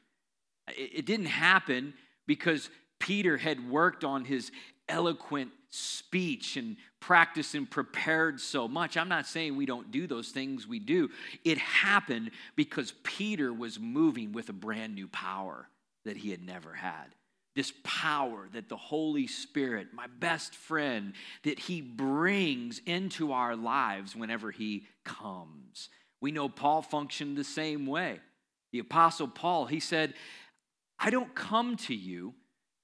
It, 0.67 1.05
didn't 1.05 1.27
happen 1.27 1.93
because 2.27 2.69
Peter 2.99 3.37
had 3.37 3.69
worked 3.69 4.03
on 4.03 4.25
his 4.25 4.51
eloquent 4.89 5.51
speech 5.71 6.57
and 6.57 6.75
practiced 6.99 7.55
and 7.55 7.69
prepared 7.69 8.39
so 8.39 8.67
much. 8.67 8.97
I'm 8.97 9.09
not 9.09 9.25
saying 9.25 9.55
we 9.55 9.65
don't 9.65 9.89
do 9.89 10.05
those 10.05 10.29
things, 10.29 10.67
we 10.67 10.79
do. 10.79 11.09
It 11.43 11.57
happened 11.57 12.31
because 12.55 12.93
Peter 13.03 13.51
was 13.51 13.79
moving 13.79 14.33
with 14.33 14.49
a 14.49 14.53
brand 14.53 14.93
new 14.93 15.07
power 15.07 15.67
that 16.05 16.17
he 16.17 16.29
had 16.29 16.45
never 16.45 16.73
had. 16.73 17.15
This 17.55 17.73
power 17.83 18.47
that 18.53 18.69
the 18.69 18.77
Holy 18.77 19.27
Spirit, 19.27 19.87
my 19.93 20.07
best 20.19 20.55
friend, 20.55 21.13
that 21.43 21.59
he 21.59 21.81
brings 21.81 22.79
into 22.85 23.31
our 23.31 23.55
lives 23.55 24.15
whenever 24.15 24.51
he 24.51 24.85
comes. 25.03 25.89
We 26.21 26.31
know 26.31 26.47
Paul 26.47 26.81
functioned 26.81 27.35
the 27.37 27.43
same 27.43 27.85
way. 27.85 28.19
The 28.71 28.79
Apostle 28.79 29.27
Paul, 29.27 29.65
he 29.65 29.79
said, 29.79 30.13
I 30.99 31.09
don't 31.09 31.33
come 31.33 31.77
to 31.77 31.95
you 31.95 32.35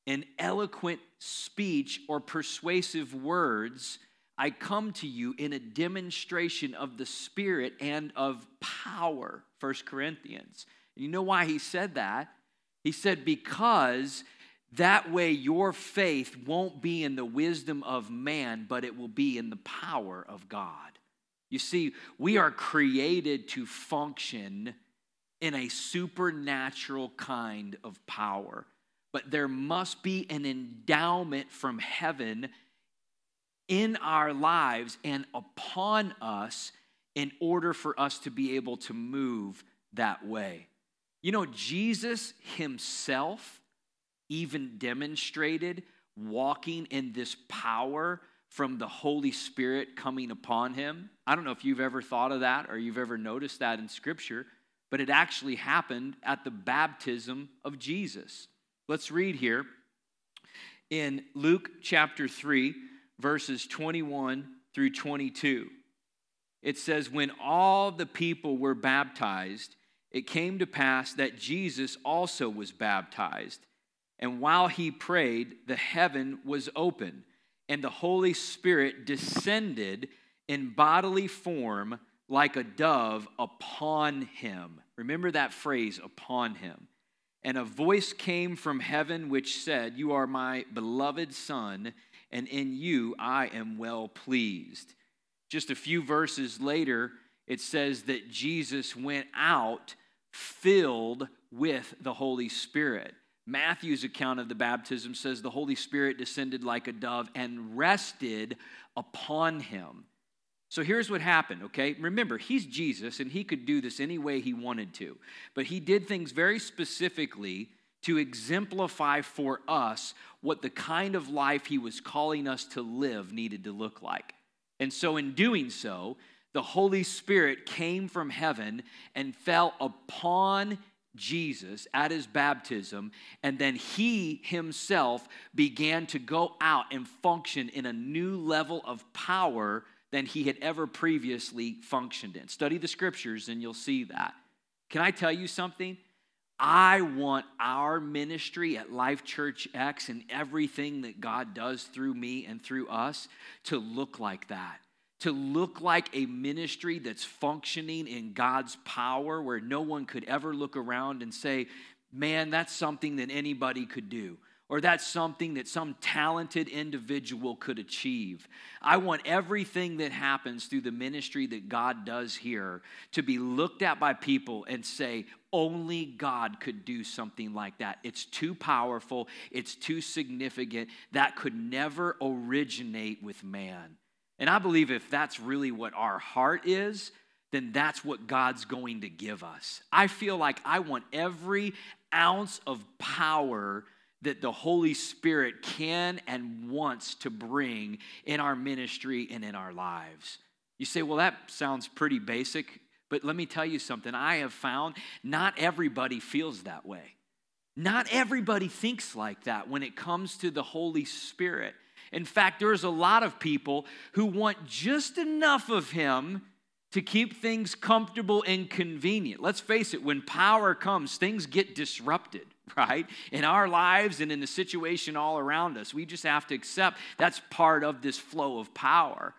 in 0.07 0.25
eloquent 0.39 0.99
speech 1.19 2.01
or 2.09 2.19
persuasive 2.19 3.13
words. 3.13 3.99
I 4.39 4.49
come 4.49 4.93
to 4.93 5.07
you 5.07 5.35
in 5.37 5.53
a 5.53 5.59
demonstration 5.59 6.73
of 6.73 6.97
the 6.97 7.05
Spirit 7.05 7.73
and 7.79 8.11
of 8.15 8.47
power, 8.59 9.43
1 9.59 9.73
Corinthians. 9.85 10.65
And 10.95 11.03
you 11.03 11.11
know 11.11 11.21
why 11.21 11.45
he 11.45 11.59
said 11.59 11.95
that? 11.95 12.29
He 12.83 12.91
said, 12.91 13.25
because 13.25 14.23
that 14.73 15.11
way 15.11 15.31
your 15.31 15.73
faith 15.73 16.35
won't 16.45 16.81
be 16.81 17.03
in 17.03 17.15
the 17.15 17.25
wisdom 17.25 17.83
of 17.83 18.09
man, 18.09 18.65
but 18.67 18.85
it 18.85 18.97
will 18.97 19.07
be 19.07 19.37
in 19.37 19.49
the 19.49 19.57
power 19.57 20.25
of 20.27 20.47
God. 20.47 20.71
You 21.49 21.59
see, 21.59 21.93
we 22.17 22.37
are 22.37 22.51
created 22.51 23.47
to 23.49 23.65
function 23.65 24.73
in 25.41 25.53
a 25.53 25.69
supernatural 25.69 27.11
kind 27.17 27.77
of 27.83 28.05
power, 28.05 28.65
but 29.17 29.31
there 29.31 29.47
must 29.47 30.03
be 30.03 30.27
an 30.29 30.45
endowment 30.45 31.51
from 31.51 31.79
heaven 31.79 32.49
in 33.67 33.95
our 33.95 34.31
lives 34.31 34.99
and 35.03 35.25
upon 35.33 36.13
us 36.21 36.71
in 37.15 37.31
order 37.39 37.73
for 37.73 37.99
us 37.99 38.19
to 38.19 38.29
be 38.29 38.57
able 38.57 38.77
to 38.77 38.93
move 38.93 39.63
that 39.93 40.23
way. 40.23 40.67
You 41.23 41.31
know, 41.31 41.47
Jesus 41.47 42.35
himself 42.57 43.59
even 44.29 44.77
demonstrated 44.77 45.81
walking 46.15 46.85
in 46.91 47.11
this 47.11 47.35
power 47.47 48.21
from 48.49 48.77
the 48.77 48.87
Holy 48.87 49.31
Spirit 49.31 49.95
coming 49.95 50.29
upon 50.29 50.75
him. 50.75 51.09
I 51.25 51.33
don't 51.33 51.43
know 51.43 51.49
if 51.49 51.65
you've 51.65 51.79
ever 51.79 52.03
thought 52.03 52.31
of 52.31 52.41
that 52.41 52.69
or 52.69 52.77
you've 52.77 52.99
ever 52.99 53.17
noticed 53.17 53.61
that 53.61 53.79
in 53.79 53.89
Scripture, 53.89 54.45
but 54.91 55.01
it 55.01 55.09
actually 55.09 55.55
happened 55.55 56.17
at 56.21 56.43
the 56.43 56.51
baptism 56.51 57.49
of 57.65 57.79
Jesus. 57.79 58.47
Let's 58.89 59.11
read 59.11 59.35
here 59.35 59.65
in 60.89 61.25
Luke 61.35 61.69
chapter 61.81 62.29
3, 62.29 62.73
verses 63.19 63.67
21 63.67 64.47
through 64.73 64.91
22. 64.91 65.67
It 66.63 66.77
says, 66.77 67.09
When 67.09 67.33
all 67.43 67.91
the 67.91 68.05
people 68.05 68.57
were 68.57 68.73
baptized, 68.73 69.75
it 70.09 70.25
came 70.25 70.59
to 70.59 70.65
pass 70.65 71.11
that 71.15 71.37
Jesus 71.37 71.97
also 72.05 72.47
was 72.47 72.71
baptized. 72.71 73.59
And 74.19 74.39
while 74.39 74.69
he 74.69 74.89
prayed, 74.89 75.67
the 75.67 75.75
heaven 75.75 76.39
was 76.45 76.69
open, 76.73 77.25
and 77.67 77.83
the 77.83 77.89
Holy 77.89 78.33
Spirit 78.33 79.05
descended 79.05 80.07
in 80.47 80.69
bodily 80.73 81.27
form 81.27 81.99
like 82.29 82.55
a 82.55 82.63
dove 82.63 83.27
upon 83.37 84.21
him. 84.21 84.79
Remember 84.95 85.29
that 85.31 85.51
phrase, 85.51 85.99
upon 86.01 86.55
him. 86.55 86.87
And 87.47 87.57
a 87.57 87.63
voice 87.63 88.11
came 88.11 88.57
from 88.57 88.81
heaven 88.81 89.29
which 89.29 89.63
said, 89.63 89.97
You 89.97 90.11
are 90.11 90.27
my 90.27 90.65
beloved 90.73 91.33
Son, 91.33 91.93
and 92.29 92.45
in 92.45 92.75
you 92.75 93.15
I 93.17 93.47
am 93.47 93.77
well 93.77 94.09
pleased. 94.09 94.93
Just 95.49 95.71
a 95.71 95.75
few 95.75 96.03
verses 96.03 96.59
later, 96.59 97.13
it 97.47 97.61
says 97.61 98.01
that 98.03 98.29
Jesus 98.29 98.97
went 98.97 99.27
out 99.33 99.95
filled 100.33 101.29
with 101.49 101.95
the 102.01 102.13
Holy 102.13 102.49
Spirit. 102.49 103.13
Matthew's 103.45 104.03
account 104.03 104.41
of 104.41 104.49
the 104.49 104.53
baptism 104.53 105.15
says 105.15 105.41
the 105.41 105.49
Holy 105.49 105.75
Spirit 105.75 106.17
descended 106.17 106.65
like 106.65 106.89
a 106.89 106.91
dove 106.91 107.29
and 107.33 107.77
rested 107.77 108.57
upon 108.97 109.61
him. 109.61 110.03
So 110.69 110.83
here's 110.83 111.09
what 111.09 111.21
happened, 111.21 111.63
okay? 111.63 111.95
Remember, 111.99 112.37
he's 112.37 112.65
Jesus 112.65 113.19
and 113.19 113.31
he 113.31 113.43
could 113.43 113.65
do 113.65 113.79
this 113.79 113.99
any 113.99 114.17
way 114.17 114.41
he 114.41 114.53
wanted 114.53 114.93
to. 114.95 115.17
But 115.53 115.65
he 115.65 115.79
did 115.79 116.07
things 116.07 116.31
very 116.31 116.59
specifically 116.59 117.69
to 118.03 118.17
exemplify 118.17 119.21
for 119.21 119.61
us 119.67 120.13
what 120.41 120.61
the 120.61 120.69
kind 120.69 121.15
of 121.15 121.29
life 121.29 121.65
he 121.65 121.77
was 121.77 122.01
calling 122.01 122.47
us 122.47 122.65
to 122.65 122.81
live 122.81 123.33
needed 123.33 123.63
to 123.63 123.71
look 123.71 124.01
like. 124.01 124.33
And 124.79 124.93
so, 124.93 125.17
in 125.17 125.33
doing 125.33 125.69
so, 125.69 126.17
the 126.53 126.61
Holy 126.61 127.03
Spirit 127.03 127.65
came 127.65 128.07
from 128.07 128.29
heaven 128.29 128.83
and 129.15 129.35
fell 129.35 129.73
upon 129.79 130.77
Jesus 131.15 131.87
at 131.93 132.11
his 132.11 132.27
baptism, 132.27 133.11
and 133.41 133.57
then 133.57 133.75
he 133.75 134.41
himself 134.43 135.27
began 135.55 136.05
to 136.07 136.19
go 136.19 136.55
out 136.61 136.85
and 136.91 137.07
function 137.07 137.69
in 137.69 137.85
a 137.85 137.93
new 137.93 138.37
level 138.37 138.81
of 138.85 139.03
power 139.13 139.83
than 140.11 140.25
he 140.25 140.43
had 140.43 140.57
ever 140.61 140.87
previously 140.87 141.77
functioned 141.83 142.37
in. 142.37 142.47
Study 142.47 142.77
the 142.77 142.87
scriptures 142.87 143.49
and 143.49 143.61
you'll 143.61 143.73
see 143.73 144.05
that. 144.05 144.33
Can 144.89 145.01
I 145.01 145.11
tell 145.11 145.31
you 145.31 145.47
something? 145.47 145.97
I 146.59 147.01
want 147.01 147.45
our 147.59 147.99
ministry 147.99 148.77
at 148.77 148.91
Life 148.91 149.23
Church 149.23 149.67
X 149.73 150.09
and 150.09 150.23
everything 150.29 151.01
that 151.01 151.21
God 151.21 151.53
does 151.53 151.83
through 151.83 152.15
me 152.15 152.45
and 152.45 152.63
through 152.63 152.87
us 152.87 153.27
to 153.65 153.77
look 153.77 154.19
like 154.19 154.47
that 154.47 154.79
to 155.19 155.31
look 155.31 155.81
like 155.81 156.09
a 156.13 156.25
ministry 156.25 156.99
that's 156.99 157.23
functioning 157.23 158.07
in 158.07 158.33
God's 158.33 158.77
power, 158.85 159.41
where 159.41 159.59
no 159.59 159.81
one 159.81 160.05
could 160.05 160.23
ever 160.25 160.53
look 160.53 160.77
around 160.77 161.23
and 161.23 161.33
say, 161.33 161.67
man, 162.13 162.49
that's 162.49 162.73
something 162.73 163.15
that 163.17 163.31
anybody 163.31 163.85
could 163.85 164.09
do, 164.09 164.37
or 164.69 164.81
that's 164.81 165.07
something 165.07 165.53
that 165.53 165.67
some 165.67 165.95
talented 166.01 166.67
individual 166.67 167.55
could 167.55 167.79
achieve. 167.79 168.47
I 168.81 168.97
want 168.97 169.21
everything 169.25 169.97
that 169.97 170.11
happens 170.11 170.65
through 170.65 170.81
the 170.81 170.91
ministry 170.91 171.47
that 171.47 171.69
God 171.69 172.05
does 172.05 172.35
here 172.35 172.81
to 173.13 173.21
be 173.21 173.39
looked 173.39 173.81
at 173.81 173.99
by 173.99 174.13
people 174.13 174.65
and 174.67 174.85
say, 174.85 175.25
only 175.53 176.05
God 176.05 176.59
could 176.59 176.83
do 176.83 177.03
something 177.05 177.53
like 177.53 177.77
that. 177.77 177.99
It's 178.03 178.25
too 178.25 178.53
powerful, 178.53 179.29
it's 179.51 179.75
too 179.75 180.01
significant. 180.01 180.89
That 181.13 181.37
could 181.37 181.55
never 181.55 182.17
originate 182.21 183.23
with 183.23 183.43
man. 183.43 183.95
And 184.37 184.49
I 184.49 184.59
believe 184.59 184.91
if 184.91 185.09
that's 185.09 185.39
really 185.39 185.71
what 185.71 185.93
our 185.95 186.19
heart 186.19 186.67
is, 186.67 187.11
then 187.53 187.71
that's 187.71 188.03
what 188.03 188.27
God's 188.27 188.65
going 188.65 189.01
to 189.01 189.09
give 189.09 189.43
us. 189.43 189.81
I 189.91 190.07
feel 190.07 190.35
like 190.35 190.59
I 190.65 190.79
want 190.79 191.05
every 191.13 191.73
ounce 192.13 192.59
of 192.67 192.83
power 192.99 193.85
that 194.23 194.41
the 194.41 194.51
Holy 194.51 194.93
Spirit 194.93 195.61
can 195.61 196.19
and 196.27 196.69
wants 196.69 197.15
to 197.15 197.29
bring 197.29 197.99
in 198.25 198.39
our 198.39 198.55
ministry 198.55 199.27
and 199.31 199.43
in 199.43 199.55
our 199.55 199.71
lives. 199.71 200.39
You 200.79 200.85
say, 200.85 201.01
well, 201.01 201.17
that 201.17 201.35
sounds 201.47 201.87
pretty 201.87 202.19
basic, 202.19 202.81
But 203.09 203.23
let 203.23 203.35
me 203.35 203.45
tell 203.45 203.65
you 203.65 203.79
something 203.79 204.13
I 204.13 204.37
have 204.37 204.53
found 204.53 204.95
not 205.23 205.57
everybody 205.57 206.19
feels 206.19 206.63
that 206.63 206.85
way. 206.85 207.15
Not 207.75 208.07
everybody 208.11 208.67
thinks 208.67 209.15
like 209.15 209.43
that 209.43 209.69
when 209.69 209.83
it 209.83 209.95
comes 209.95 210.37
to 210.39 210.49
the 210.49 210.63
Holy 210.63 211.05
Spirit. 211.05 211.75
In 212.11 212.25
fact, 212.25 212.59
there's 212.59 212.83
a 212.83 212.89
lot 212.89 213.23
of 213.23 213.39
people 213.39 213.85
who 214.13 214.25
want 214.25 214.65
just 214.65 215.17
enough 215.17 215.69
of 215.69 215.91
Him 215.91 216.41
to 216.91 217.01
keep 217.01 217.41
things 217.41 217.75
comfortable 217.75 218.43
and 218.47 218.69
convenient. 218.69 219.41
Let's 219.41 219.59
face 219.59 219.93
it, 219.93 220.03
when 220.03 220.21
power 220.21 220.73
comes, 220.73 221.17
things 221.17 221.45
get 221.45 221.75
disrupted, 221.75 222.45
right? 222.77 223.05
In 223.31 223.43
our 223.43 223.67
lives 223.67 224.21
and 224.21 224.31
in 224.31 224.39
the 224.39 224.47
situation 224.47 225.15
all 225.15 225.37
around 225.37 225.77
us. 225.77 225.93
We 225.93 226.05
just 226.05 226.23
have 226.23 226.47
to 226.47 226.55
accept 226.55 226.97
that's 227.17 227.41
part 227.49 227.83
of 227.83 228.01
this 228.01 228.17
flow 228.17 228.59
of 228.59 228.73
power. 228.73 229.33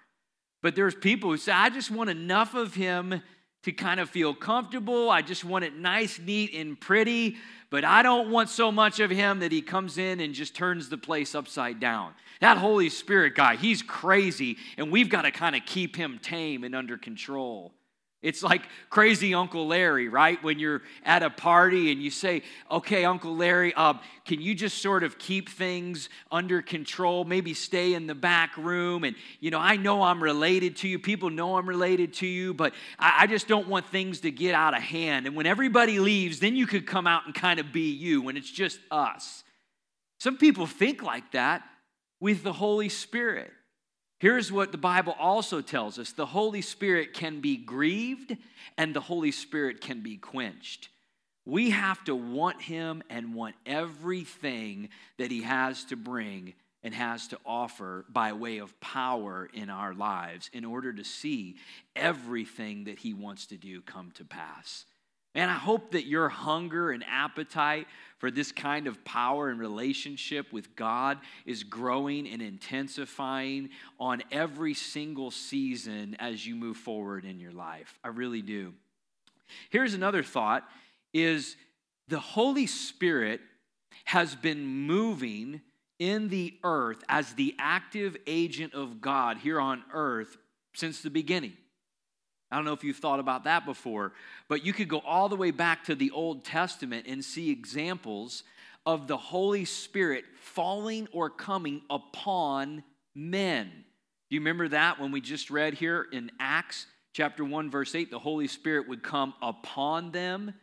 But 0.63 0.75
there's 0.75 0.95
people 0.95 1.31
who 1.31 1.37
say, 1.37 1.53
I 1.53 1.71
just 1.71 1.91
want 1.91 2.11
enough 2.11 2.55
of 2.55 2.75
him 2.75 3.23
to 3.63 3.73
kind 3.73 4.01
of 4.01 4.11
feel 4.11 4.35
comfortable. 4.35 5.11
I 5.11 5.23
just 5.23 5.45
want 5.45 5.65
it 5.65 5.77
nice, 5.77 6.19
neat, 6.19 6.55
and 6.55 6.79
pretty. 6.79 7.37
But 7.71 7.85
I 7.85 8.03
don't 8.03 8.31
want 8.31 8.49
so 8.49 8.73
much 8.73 8.99
of 8.99 9.11
him 9.11 9.41
that 9.41 9.53
he 9.53 9.61
comes 9.61 9.99
in 9.99 10.21
and 10.21 10.33
just 10.33 10.55
turns 10.55 10.89
the 10.89 10.97
place 10.97 11.35
upside 11.35 11.81
down. 11.81 12.15
That 12.41 12.57
Holy 12.57 12.89
Spirit 12.89 13.35
guy, 13.35 13.57
he's 13.57 13.83
crazy, 13.83 14.57
and 14.79 14.91
we've 14.91 15.11
got 15.11 15.23
to 15.23 15.31
kind 15.31 15.55
of 15.55 15.63
keep 15.67 15.95
him 15.95 16.19
tame 16.23 16.65
and 16.65 16.75
under 16.75 16.97
control. 16.97 17.75
It's 18.21 18.43
like 18.43 18.63
crazy 18.91 19.33
Uncle 19.33 19.69
Larry, 19.69 20.09
right? 20.09 20.43
When 20.43 20.59
you're 20.59 20.83
at 21.05 21.23
a 21.23 21.31
party 21.31 21.93
and 21.93 22.03
you 22.03 22.11
say, 22.11 22.43
okay, 22.69 23.05
Uncle 23.05 23.37
Larry, 23.37 23.73
uh, 23.75 23.95
can 24.25 24.41
you 24.41 24.57
just 24.57 24.83
sort 24.83 25.05
of 25.05 25.19
keep 25.19 25.49
things 25.49 26.09
under 26.33 26.61
control? 26.61 27.25
Maybe 27.25 27.55
stay 27.55 27.95
in 27.95 28.09
the 28.09 28.17
back 28.17 28.57
room. 28.57 29.05
And, 29.05 29.15
you 29.39 29.53
know, 29.53 29.61
I 29.61 29.77
know 29.77 30.03
I'm 30.03 30.21
related 30.21 30.77
to 30.79 30.89
you. 30.89 30.99
People 30.99 31.31
know 31.31 31.57
I'm 31.59 31.69
related 31.69 32.13
to 32.15 32.27
you, 32.27 32.55
but 32.55 32.75
I, 32.99 33.19
I 33.21 33.27
just 33.29 33.47
don't 33.47 33.69
want 33.69 33.87
things 33.87 34.21
to 34.21 34.33
get 34.33 34.53
out 34.53 34.77
of 34.77 34.83
hand. 34.83 35.27
And 35.27 35.37
when 35.37 35.47
everybody 35.47 36.01
leaves, 36.01 36.41
then 36.41 36.57
you 36.57 36.67
could 36.67 36.89
come 36.89 37.07
out 37.07 37.27
and 37.27 37.33
kind 37.33 37.61
of 37.61 37.73
be 37.73 37.93
you 37.93 38.23
when 38.23 38.37
it's 38.37 38.51
just 38.51 38.81
us. 38.91 39.45
Some 40.19 40.39
people 40.39 40.67
think 40.67 41.05
like 41.05 41.31
that 41.33 41.63
with 42.19 42.43
the 42.43 42.53
Holy 42.53 42.89
Spirit. 42.89 43.53
Here's 44.21 44.51
what 44.51 44.73
the 44.73 44.79
Bible 44.79 45.15
also 45.19 45.61
tells 45.61 45.99
us 45.99 46.13
the 46.13 46.27
Holy 46.27 46.63
Spirit 46.63 47.15
can 47.15 47.41
be 47.41 47.57
grieved 47.57 48.37
and 48.77 48.95
the 48.95 49.01
Holy 49.01 49.31
Spirit 49.31 49.81
can 49.81 50.01
be 50.01 50.17
quenched. 50.17 50.89
We 51.45 51.71
have 51.71 52.03
to 52.05 52.17
want 52.17 52.61
Him 52.61 53.03
and 53.09 53.35
want 53.35 53.55
everything 53.65 54.89
that 55.19 55.31
He 55.31 55.43
has 55.43 55.85
to 55.85 55.97
bring 55.97 56.55
and 56.83 56.93
has 56.95 57.29
to 57.29 57.39
offer 57.47 58.05
by 58.09 58.33
way 58.33 58.59
of 58.59 58.79
power 58.81 59.49
in 59.53 59.71
our 59.71 59.95
lives 59.95 60.51
in 60.53 60.65
order 60.65 60.93
to 60.93 61.05
see 61.05 61.57
everything 61.95 62.85
that 62.85 62.99
He 62.99 63.15
wants 63.15 63.47
to 63.47 63.57
do 63.57 63.81
come 63.83 64.11
to 64.13 64.25
pass. 64.25 64.85
And 65.39 65.53
I 65.53 65.55
hope 65.55 65.93
that 65.93 66.05
your 66.05 66.29
hunger 66.29 66.91
and 66.91 67.05
appetite 67.09 67.87
for 68.17 68.29
this 68.29 68.51
kind 68.51 68.89
of 68.89 69.05
power 69.05 69.51
and 69.51 69.61
relationship 69.61 70.53
with 70.53 70.75
God 70.75 71.19
is 71.47 71.63
growing 71.63 72.27
and 72.27 72.43
intensifying 72.43 73.69
on 74.01 74.21
every 74.33 74.75
single 74.75 75.31
season 75.31 76.17
as 76.19 76.45
you 76.45 76.57
move 76.57 76.77
forward 76.77 77.25
in 77.25 77.39
your 77.39 77.53
life. 77.53 78.01
I 78.03 78.09
really 78.09 78.43
do. 78.43 78.75
Here's 79.71 79.95
another 79.95 80.25
thought 80.25 80.69
is 81.15 81.55
the 82.09 82.19
Holy 82.19 82.67
Spirit 82.67 83.41
has 84.07 84.35
been 84.35 84.67
moving 84.67 85.61
in 86.01 86.31
the 86.31 86.59
earth 86.65 87.05
as 87.09 87.35
the 87.35 87.55
active 87.61 88.17
agent 88.27 88.75
of 88.75 89.01
God 89.01 89.37
here 89.37 89.61
on 89.61 89.85
earth 89.93 90.37
since 90.75 91.01
the 91.01 91.11
beginning. 91.11 91.53
I 92.51 92.57
don't 92.57 92.65
know 92.65 92.73
if 92.73 92.83
you've 92.83 92.97
thought 92.97 93.21
about 93.21 93.45
that 93.45 93.67
before, 93.67 94.13
but 94.49 94.65
you 94.65 94.73
could 94.73 94.89
go 94.89 95.01
all 95.01 95.29
the 95.29 95.37
way 95.37 95.51
back 95.51 95.85
to 95.85 95.95
the 95.95 96.11
Old 96.13 96.45
Testament 96.45 97.07
and 97.07 97.23
see 97.23 97.51
examples 97.51 98.43
of 98.87 99.07
the 99.07 99.19
Holy 99.19 99.67
Spirit 99.67 100.25
falling 100.41 101.09
or 101.13 101.29
coming 101.29 101.83
upon 101.91 102.83
men. 103.15 103.67
Do 104.31 104.35
you 104.35 104.41
remember 104.41 104.69
that 104.69 104.99
when 104.99 105.13
we 105.13 105.21
just 105.21 105.51
read 105.51 105.75
here 105.75 106.07
in 106.11 106.31
Acts 106.41 106.87
chapter 107.13 107.45
1 107.45 107.71
verse 107.71 107.95
8 107.95 108.11
the 108.11 108.19
Holy 108.19 108.49
Spirit 108.49 108.89
would 108.89 109.03
come 109.03 109.35
upon 109.43 110.13
them? 110.13 110.55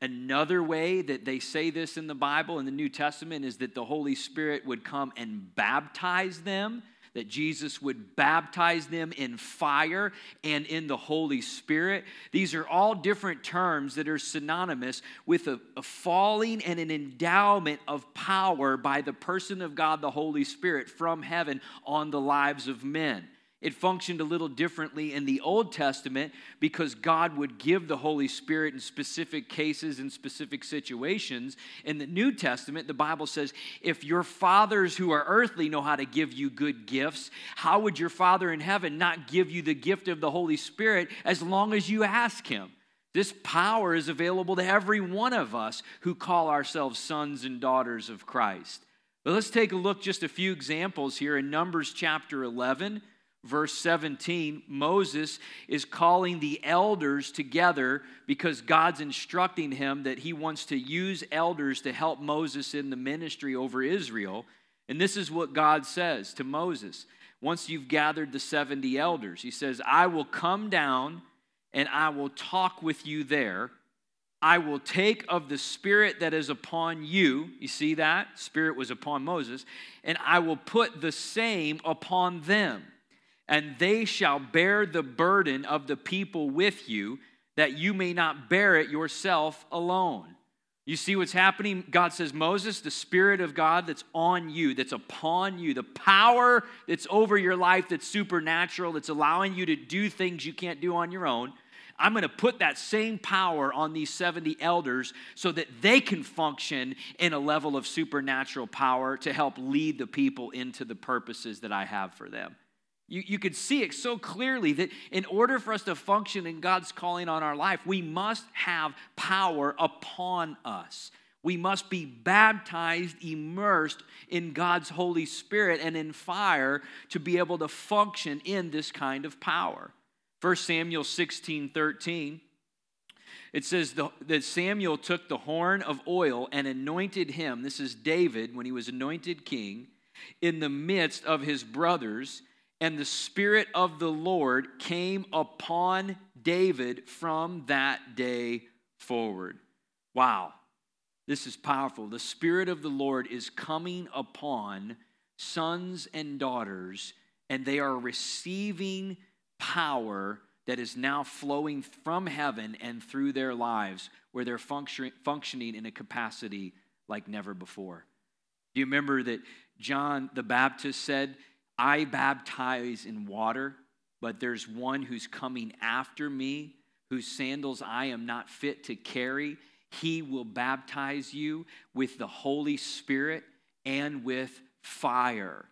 Another 0.00 0.62
way 0.62 1.02
that 1.02 1.26
they 1.26 1.38
say 1.38 1.68
this 1.68 1.98
in 1.98 2.06
the 2.06 2.14
Bible 2.14 2.58
in 2.58 2.64
the 2.64 2.70
New 2.70 2.88
Testament 2.88 3.44
is 3.44 3.58
that 3.58 3.74
the 3.74 3.84
Holy 3.84 4.14
Spirit 4.14 4.64
would 4.64 4.82
come 4.82 5.12
and 5.16 5.54
baptize 5.54 6.40
them 6.40 6.82
that 7.14 7.28
Jesus 7.28 7.80
would 7.80 8.16
baptize 8.16 8.86
them 8.86 9.12
in 9.12 9.36
fire 9.36 10.12
and 10.42 10.66
in 10.66 10.86
the 10.86 10.96
Holy 10.96 11.40
Spirit. 11.40 12.04
These 12.32 12.54
are 12.54 12.66
all 12.66 12.94
different 12.94 13.42
terms 13.42 13.94
that 13.94 14.08
are 14.08 14.18
synonymous 14.18 15.00
with 15.24 15.46
a, 15.46 15.60
a, 15.76 15.82
falling 15.82 16.62
and 16.64 16.78
an 16.78 16.90
endowment 16.90 17.80
of 17.86 18.12
power 18.14 18.76
by 18.76 19.00
the 19.00 19.12
person 19.12 19.62
of 19.62 19.74
God, 19.74 20.00
the 20.00 20.10
Holy 20.10 20.44
Spirit, 20.44 20.90
from 20.90 21.22
heaven 21.22 21.60
on 21.86 22.10
the 22.10 22.20
lives 22.20 22.68
of 22.68 22.84
men. 22.84 23.28
It 23.64 23.72
functioned 23.72 24.20
a 24.20 24.24
little 24.24 24.48
differently 24.48 25.14
in 25.14 25.24
the 25.24 25.40
Old 25.40 25.72
Testament 25.72 26.34
because 26.60 26.94
God 26.94 27.38
would 27.38 27.56
give 27.56 27.88
the 27.88 27.96
Holy 27.96 28.28
Spirit 28.28 28.74
in 28.74 28.80
specific 28.80 29.48
cases 29.48 30.00
and 30.00 30.12
specific 30.12 30.62
situations. 30.64 31.56
In 31.86 31.96
the 31.96 32.06
New 32.06 32.30
Testament, 32.30 32.88
the 32.88 32.92
Bible 32.92 33.26
says, 33.26 33.54
if 33.80 34.04
your 34.04 34.22
fathers 34.22 34.98
who 34.98 35.12
are 35.12 35.24
earthly 35.26 35.70
know 35.70 35.80
how 35.80 35.96
to 35.96 36.04
give 36.04 36.34
you 36.34 36.50
good 36.50 36.84
gifts, 36.84 37.30
how 37.56 37.80
would 37.80 37.98
your 37.98 38.10
Father 38.10 38.52
in 38.52 38.60
heaven 38.60 38.98
not 38.98 39.28
give 39.28 39.50
you 39.50 39.62
the 39.62 39.74
gift 39.74 40.08
of 40.08 40.20
the 40.20 40.30
Holy 40.30 40.58
Spirit 40.58 41.08
as 41.24 41.40
long 41.40 41.72
as 41.72 41.88
you 41.88 42.04
ask 42.04 42.46
Him? 42.46 42.70
This 43.14 43.32
power 43.44 43.94
is 43.94 44.10
available 44.10 44.56
to 44.56 44.66
every 44.66 45.00
one 45.00 45.32
of 45.32 45.54
us 45.54 45.82
who 46.00 46.14
call 46.14 46.50
ourselves 46.50 46.98
sons 46.98 47.46
and 47.46 47.62
daughters 47.62 48.10
of 48.10 48.26
Christ. 48.26 48.84
But 49.24 49.32
let's 49.32 49.48
take 49.48 49.72
a 49.72 49.76
look 49.76 50.02
just 50.02 50.22
a 50.22 50.28
few 50.28 50.52
examples 50.52 51.16
here 51.16 51.38
in 51.38 51.48
Numbers 51.48 51.94
chapter 51.94 52.42
11 52.42 53.00
verse 53.44 53.74
17, 53.74 54.62
Moses 54.66 55.38
is 55.68 55.84
calling 55.84 56.40
the 56.40 56.60
elders 56.64 57.30
together 57.30 58.02
because 58.26 58.60
God's 58.60 59.00
instructing 59.00 59.70
him 59.70 60.04
that 60.04 60.18
he 60.18 60.32
wants 60.32 60.66
to 60.66 60.76
use 60.76 61.22
elders 61.30 61.82
to 61.82 61.92
help 61.92 62.20
Moses 62.20 62.74
in 62.74 62.90
the 62.90 62.96
ministry 62.96 63.54
over 63.54 63.82
Israel. 63.82 64.46
And 64.88 65.00
this 65.00 65.16
is 65.16 65.30
what 65.30 65.52
God 65.52 65.86
says 65.86 66.34
to 66.34 66.44
Moses 66.44 67.06
once 67.40 67.68
you've 67.68 67.88
gathered 67.88 68.32
the 68.32 68.40
70 68.40 68.98
elders. 68.98 69.42
He 69.42 69.50
says, 69.50 69.80
I 69.86 70.06
will 70.06 70.24
come 70.24 70.70
down 70.70 71.22
and 71.72 71.88
I 71.88 72.08
will 72.08 72.30
talk 72.30 72.82
with 72.82 73.06
you 73.06 73.24
there. 73.24 73.70
I 74.40 74.58
will 74.58 74.78
take 74.78 75.24
of 75.28 75.48
the 75.48 75.58
spirit 75.58 76.20
that 76.20 76.34
is 76.34 76.50
upon 76.50 77.04
you. 77.04 77.50
You 77.58 77.68
see 77.68 77.94
that? 77.94 78.38
Spirit 78.38 78.76
was 78.76 78.90
upon 78.90 79.24
Moses. 79.24 79.64
And 80.02 80.18
I 80.24 80.38
will 80.38 80.56
put 80.56 81.00
the 81.00 81.12
same 81.12 81.80
upon 81.84 82.42
them 82.42 82.84
and 83.48 83.76
they 83.78 84.04
shall 84.04 84.38
bear 84.38 84.86
the 84.86 85.02
burden 85.02 85.64
of 85.64 85.86
the 85.86 85.96
people 85.96 86.50
with 86.50 86.88
you, 86.88 87.18
that 87.56 87.76
you 87.78 87.94
may 87.94 88.12
not 88.12 88.48
bear 88.48 88.76
it 88.76 88.90
yourself 88.90 89.64
alone. 89.70 90.34
You 90.86 90.96
see 90.96 91.16
what's 91.16 91.32
happening? 91.32 91.82
God 91.90 92.12
says, 92.12 92.34
Moses, 92.34 92.80
the 92.80 92.90
Spirit 92.90 93.40
of 93.40 93.54
God 93.54 93.86
that's 93.86 94.04
on 94.14 94.50
you, 94.50 94.74
that's 94.74 94.92
upon 94.92 95.58
you, 95.58 95.72
the 95.72 95.82
power 95.82 96.62
that's 96.86 97.06
over 97.08 97.38
your 97.38 97.56
life 97.56 97.88
that's 97.88 98.06
supernatural, 98.06 98.92
that's 98.92 99.08
allowing 99.08 99.54
you 99.54 99.64
to 99.66 99.76
do 99.76 100.10
things 100.10 100.44
you 100.44 100.52
can't 100.52 100.82
do 100.82 100.94
on 100.94 101.10
your 101.10 101.26
own. 101.26 101.54
I'm 101.98 102.12
going 102.12 102.22
to 102.22 102.28
put 102.28 102.58
that 102.58 102.76
same 102.76 103.18
power 103.18 103.72
on 103.72 103.92
these 103.92 104.10
70 104.10 104.56
elders 104.60 105.14
so 105.34 105.52
that 105.52 105.68
they 105.80 106.00
can 106.00 106.22
function 106.22 106.96
in 107.18 107.32
a 107.32 107.38
level 107.38 107.76
of 107.76 107.86
supernatural 107.86 108.66
power 108.66 109.16
to 109.18 109.32
help 109.32 109.54
lead 109.56 109.98
the 109.98 110.06
people 110.06 110.50
into 110.50 110.84
the 110.84 110.96
purposes 110.96 111.60
that 111.60 111.72
I 111.72 111.84
have 111.84 112.12
for 112.14 112.28
them. 112.28 112.56
You, 113.08 113.22
you 113.26 113.38
could 113.38 113.54
see 113.54 113.82
it 113.82 113.92
so 113.92 114.16
clearly 114.16 114.72
that 114.74 114.90
in 115.10 115.24
order 115.26 115.58
for 115.58 115.72
us 115.72 115.82
to 115.82 115.94
function 115.94 116.46
in 116.46 116.60
God's 116.60 116.92
calling 116.92 117.28
on 117.28 117.42
our 117.42 117.56
life, 117.56 117.80
we 117.84 118.00
must 118.00 118.44
have 118.52 118.94
power 119.16 119.74
upon 119.78 120.56
us. 120.64 121.10
We 121.42 121.58
must 121.58 121.90
be 121.90 122.06
baptized, 122.06 123.22
immersed 123.22 124.02
in 124.30 124.54
God's 124.54 124.88
Holy 124.88 125.26
Spirit 125.26 125.80
and 125.82 125.94
in 125.94 126.12
fire 126.12 126.80
to 127.10 127.20
be 127.20 127.36
able 127.36 127.58
to 127.58 127.68
function 127.68 128.40
in 128.46 128.70
this 128.70 128.90
kind 128.90 129.26
of 129.26 129.38
power. 129.40 129.90
1 130.40 130.56
Samuel 130.56 131.04
16 131.04 131.68
13, 131.68 132.40
it 133.52 133.64
says 133.64 133.94
that 134.26 134.44
Samuel 134.44 134.96
took 134.96 135.28
the 135.28 135.36
horn 135.36 135.82
of 135.82 136.00
oil 136.08 136.48
and 136.50 136.66
anointed 136.66 137.32
him. 137.32 137.62
This 137.62 137.78
is 137.78 137.94
David 137.94 138.56
when 138.56 138.64
he 138.66 138.72
was 138.72 138.88
anointed 138.88 139.44
king 139.44 139.88
in 140.40 140.60
the 140.60 140.68
midst 140.68 141.24
of 141.24 141.42
his 141.42 141.62
brothers 141.62 142.42
and 142.80 142.98
the 142.98 143.04
Spirit 143.04 143.68
of 143.74 143.98
the 143.98 144.10
Lord 144.10 144.78
came 144.78 145.26
upon 145.32 146.16
David 146.40 147.08
from 147.08 147.64
that 147.66 148.16
day 148.16 148.64
forward. 148.98 149.58
Wow, 150.14 150.52
this 151.26 151.46
is 151.46 151.56
powerful. 151.56 152.06
The 152.06 152.18
Spirit 152.18 152.68
of 152.68 152.82
the 152.82 152.88
Lord 152.88 153.26
is 153.28 153.50
coming 153.50 154.08
upon 154.14 154.96
sons 155.36 156.08
and 156.12 156.38
daughters, 156.38 157.14
and 157.48 157.64
they 157.64 157.78
are 157.78 157.96
receiving 157.96 159.16
power 159.58 160.40
that 160.66 160.78
is 160.78 160.96
now 160.96 161.24
flowing 161.24 161.82
from 161.82 162.26
heaven 162.26 162.76
and 162.80 163.02
through 163.02 163.32
their 163.32 163.54
lives 163.54 164.10
where 164.32 164.44
they're 164.44 164.58
function, 164.58 165.12
functioning 165.24 165.74
in 165.74 165.86
a 165.86 165.90
capacity 165.90 166.72
like 167.08 167.28
never 167.28 167.54
before. 167.54 168.04
Do 168.74 168.80
you 168.80 168.86
remember 168.86 169.22
that 169.22 169.40
John 169.78 170.30
the 170.34 170.42
Baptist 170.42 171.02
said, 171.02 171.36
I 171.78 172.04
baptize 172.04 173.06
in 173.06 173.26
water, 173.26 173.74
but 174.20 174.40
there's 174.40 174.68
one 174.68 175.02
who's 175.02 175.26
coming 175.26 175.72
after 175.80 176.30
me, 176.30 176.76
whose 177.10 177.26
sandals 177.26 177.82
I 177.84 178.06
am 178.06 178.26
not 178.26 178.48
fit 178.48 178.84
to 178.84 178.96
carry. 178.96 179.56
He 179.90 180.22
will 180.22 180.44
baptize 180.44 181.34
you 181.34 181.66
with 181.94 182.18
the 182.18 182.26
Holy 182.26 182.76
Spirit 182.76 183.44
and 183.84 184.24
with 184.24 184.60
fire. 184.82 185.66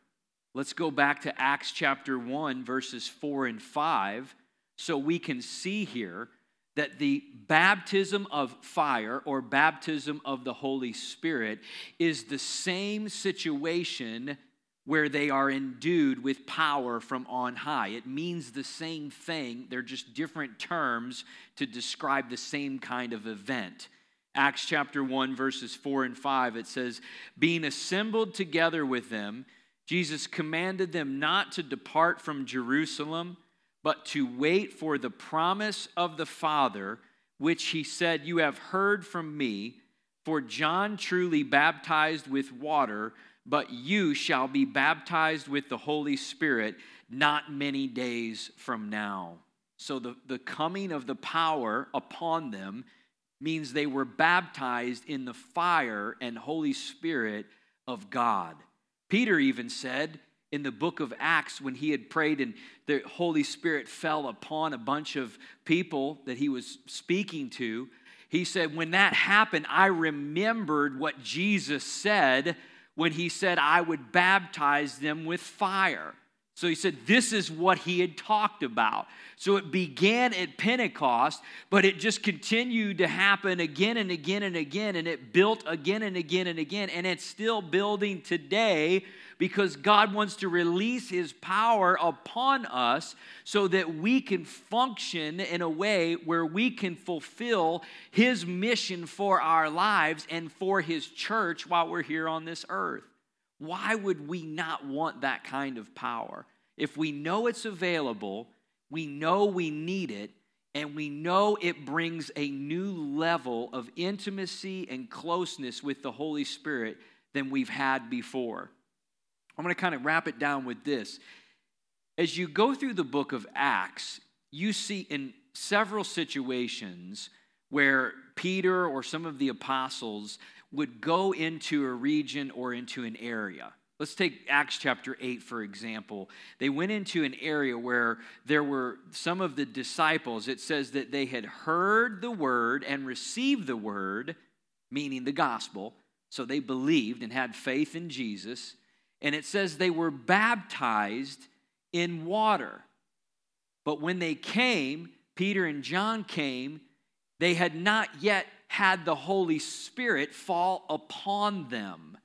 Let's 0.54 0.74
go 0.74 0.90
back 0.90 1.22
to 1.22 1.40
Acts 1.40 1.72
chapter 1.72 2.18
1, 2.18 2.64
verses 2.64 3.08
4 3.08 3.46
and 3.46 3.62
5, 3.62 4.34
so 4.76 4.98
we 4.98 5.18
can 5.18 5.40
see 5.40 5.84
here 5.84 6.28
that 6.74 6.98
the 6.98 7.22
baptism 7.46 8.26
of 8.30 8.54
fire 8.62 9.22
or 9.24 9.40
baptism 9.40 10.20
of 10.24 10.44
the 10.44 10.52
Holy 10.52 10.92
Spirit 10.92 11.60
is 11.98 12.24
the 12.24 12.38
same 12.38 13.08
situation 13.08 14.36
where 14.84 15.08
they 15.08 15.30
are 15.30 15.50
endued 15.50 16.22
with 16.22 16.46
power 16.46 16.98
from 17.00 17.26
on 17.28 17.54
high. 17.54 17.88
It 17.88 18.06
means 18.06 18.50
the 18.50 18.64
same 18.64 19.10
thing, 19.10 19.66
they're 19.70 19.82
just 19.82 20.14
different 20.14 20.58
terms 20.58 21.24
to 21.56 21.66
describe 21.66 22.28
the 22.28 22.36
same 22.36 22.78
kind 22.78 23.12
of 23.12 23.26
event. 23.26 23.88
Acts 24.34 24.64
chapter 24.64 25.04
1, 25.04 25.36
verses 25.36 25.74
4 25.74 26.04
and 26.04 26.16
5, 26.16 26.56
it 26.56 26.66
says, 26.66 27.00
Being 27.38 27.64
assembled 27.64 28.34
together 28.34 28.84
with 28.84 29.10
them, 29.10 29.44
Jesus 29.86 30.26
commanded 30.26 30.92
them 30.92 31.18
not 31.18 31.52
to 31.52 31.62
depart 31.62 32.20
from 32.20 32.46
Jerusalem, 32.46 33.36
but 33.82 34.06
to 34.06 34.26
wait 34.26 34.72
for 34.72 34.96
the 34.96 35.10
promise 35.10 35.88
of 35.96 36.16
the 36.16 36.26
Father, 36.26 36.98
which 37.38 37.66
he 37.66 37.84
said, 37.84 38.24
You 38.24 38.38
have 38.38 38.58
heard 38.58 39.04
from 39.06 39.36
me. 39.36 39.76
For 40.24 40.40
John 40.40 40.96
truly 40.96 41.42
baptized 41.42 42.28
with 42.28 42.52
water 42.52 43.12
but 43.44 43.70
you 43.70 44.14
shall 44.14 44.48
be 44.48 44.64
baptized 44.64 45.48
with 45.48 45.68
the 45.68 45.76
Holy 45.76 46.16
Spirit 46.16 46.76
not 47.10 47.52
many 47.52 47.86
days 47.86 48.50
from 48.56 48.88
now. 48.88 49.34
So 49.76 49.98
the, 49.98 50.16
the 50.26 50.38
coming 50.38 50.92
of 50.92 51.06
the 51.06 51.16
power 51.16 51.88
upon 51.92 52.50
them 52.50 52.84
means 53.40 53.72
they 53.72 53.86
were 53.86 54.04
baptized 54.04 55.04
in 55.08 55.24
the 55.24 55.34
fire 55.34 56.16
and 56.20 56.38
Holy 56.38 56.72
Spirit 56.72 57.46
of 57.88 58.08
God. 58.08 58.54
Peter 59.08 59.38
even 59.38 59.68
said 59.68 60.20
in 60.52 60.62
the 60.62 60.70
book 60.70 61.00
of 61.00 61.12
Acts 61.18 61.60
when 61.60 61.74
he 61.74 61.90
had 61.90 62.08
prayed 62.08 62.40
and 62.40 62.54
the 62.86 63.02
Holy 63.04 63.42
Spirit 63.42 63.88
fell 63.88 64.28
upon 64.28 64.72
a 64.72 64.78
bunch 64.78 65.16
of 65.16 65.36
people 65.64 66.20
that 66.26 66.38
he 66.38 66.48
was 66.48 66.78
speaking 66.86 67.50
to, 67.50 67.88
he 68.28 68.44
said, 68.44 68.76
When 68.76 68.92
that 68.92 69.12
happened, 69.12 69.66
I 69.68 69.86
remembered 69.86 70.98
what 70.98 71.22
Jesus 71.22 71.84
said 71.84 72.56
when 72.94 73.12
he 73.12 73.28
said, 73.28 73.58
I 73.58 73.80
would 73.80 74.12
baptize 74.12 74.98
them 74.98 75.24
with 75.24 75.40
fire. 75.40 76.14
So 76.54 76.68
he 76.68 76.74
said, 76.74 76.98
This 77.06 77.32
is 77.32 77.50
what 77.50 77.78
he 77.78 78.00
had 78.00 78.16
talked 78.16 78.62
about. 78.62 79.06
So 79.36 79.56
it 79.56 79.70
began 79.70 80.34
at 80.34 80.58
Pentecost, 80.58 81.42
but 81.70 81.84
it 81.84 81.98
just 81.98 82.22
continued 82.22 82.98
to 82.98 83.08
happen 83.08 83.58
again 83.58 83.96
and 83.96 84.10
again 84.10 84.42
and 84.42 84.54
again, 84.54 84.96
and 84.96 85.08
it 85.08 85.32
built 85.32 85.64
again 85.66 86.02
and 86.02 86.16
again 86.16 86.46
and 86.46 86.58
again, 86.58 86.90
and 86.90 87.06
it's 87.06 87.24
still 87.24 87.62
building 87.62 88.20
today 88.20 89.04
because 89.38 89.74
God 89.74 90.14
wants 90.14 90.36
to 90.36 90.48
release 90.48 91.08
His 91.08 91.32
power 91.32 91.98
upon 92.00 92.66
us 92.66 93.16
so 93.44 93.66
that 93.68 93.96
we 93.96 94.20
can 94.20 94.44
function 94.44 95.40
in 95.40 95.62
a 95.62 95.68
way 95.68 96.14
where 96.14 96.46
we 96.46 96.70
can 96.70 96.94
fulfill 96.94 97.82
His 98.10 98.46
mission 98.46 99.06
for 99.06 99.40
our 99.40 99.68
lives 99.68 100.26
and 100.30 100.52
for 100.52 100.80
His 100.82 101.08
church 101.08 101.66
while 101.66 101.88
we're 101.88 102.02
here 102.02 102.28
on 102.28 102.44
this 102.44 102.64
earth. 102.68 103.11
Why 103.62 103.94
would 103.94 104.26
we 104.26 104.42
not 104.42 104.84
want 104.84 105.20
that 105.20 105.44
kind 105.44 105.78
of 105.78 105.94
power? 105.94 106.46
If 106.76 106.96
we 106.96 107.12
know 107.12 107.46
it's 107.46 107.64
available, 107.64 108.48
we 108.90 109.06
know 109.06 109.44
we 109.44 109.70
need 109.70 110.10
it, 110.10 110.32
and 110.74 110.96
we 110.96 111.08
know 111.08 111.56
it 111.60 111.86
brings 111.86 112.32
a 112.34 112.50
new 112.50 112.92
level 112.92 113.70
of 113.72 113.88
intimacy 113.94 114.88
and 114.90 115.08
closeness 115.08 115.80
with 115.80 116.02
the 116.02 116.10
Holy 116.10 116.42
Spirit 116.42 116.96
than 117.34 117.50
we've 117.50 117.68
had 117.68 118.10
before. 118.10 118.68
I'm 119.56 119.62
going 119.62 119.72
to 119.72 119.80
kind 119.80 119.94
of 119.94 120.04
wrap 120.04 120.26
it 120.26 120.40
down 120.40 120.64
with 120.64 120.82
this. 120.82 121.20
As 122.18 122.36
you 122.36 122.48
go 122.48 122.74
through 122.74 122.94
the 122.94 123.04
book 123.04 123.30
of 123.30 123.46
Acts, 123.54 124.20
you 124.50 124.72
see 124.72 125.02
in 125.02 125.34
several 125.52 126.02
situations 126.02 127.30
where 127.70 128.12
Peter 128.34 128.86
or 128.86 129.04
some 129.04 129.24
of 129.24 129.38
the 129.38 129.50
apostles 129.50 130.38
would 130.72 131.00
go 131.00 131.32
into 131.32 131.84
a 131.84 131.92
region 131.92 132.50
or 132.50 132.72
into 132.72 133.04
an 133.04 133.16
area. 133.16 133.72
Let's 134.00 134.14
take 134.14 134.46
Acts 134.48 134.78
chapter 134.78 135.16
8, 135.20 135.42
for 135.42 135.62
example. 135.62 136.28
They 136.58 136.68
went 136.68 136.90
into 136.90 137.22
an 137.22 137.34
area 137.40 137.78
where 137.78 138.18
there 138.44 138.64
were 138.64 138.96
some 139.12 139.40
of 139.40 139.54
the 139.54 139.66
disciples. 139.66 140.48
It 140.48 140.60
says 140.60 140.92
that 140.92 141.12
they 141.12 141.26
had 141.26 141.44
heard 141.44 142.20
the 142.20 142.30
word 142.30 142.84
and 142.84 143.06
received 143.06 143.66
the 143.66 143.76
word, 143.76 144.34
meaning 144.90 145.24
the 145.24 145.32
gospel. 145.32 145.94
So 146.30 146.44
they 146.44 146.58
believed 146.58 147.22
and 147.22 147.32
had 147.32 147.54
faith 147.54 147.94
in 147.94 148.08
Jesus 148.08 148.74
and 149.22 149.36
it 149.36 149.44
says 149.44 149.78
they 149.78 149.88
were 149.88 150.10
baptized 150.10 151.46
in 151.92 152.26
water. 152.26 152.82
But 153.84 154.00
when 154.00 154.18
they 154.18 154.34
came, 154.34 155.10
Peter 155.36 155.64
and 155.64 155.82
John 155.82 156.24
came, 156.24 156.80
they 157.38 157.54
had 157.54 157.74
not 157.74 158.08
yet 158.20 158.46
had 158.72 159.04
the 159.04 159.14
Holy 159.14 159.58
Spirit 159.58 160.34
fall 160.34 160.86
upon 160.88 161.68
them. 161.68 162.16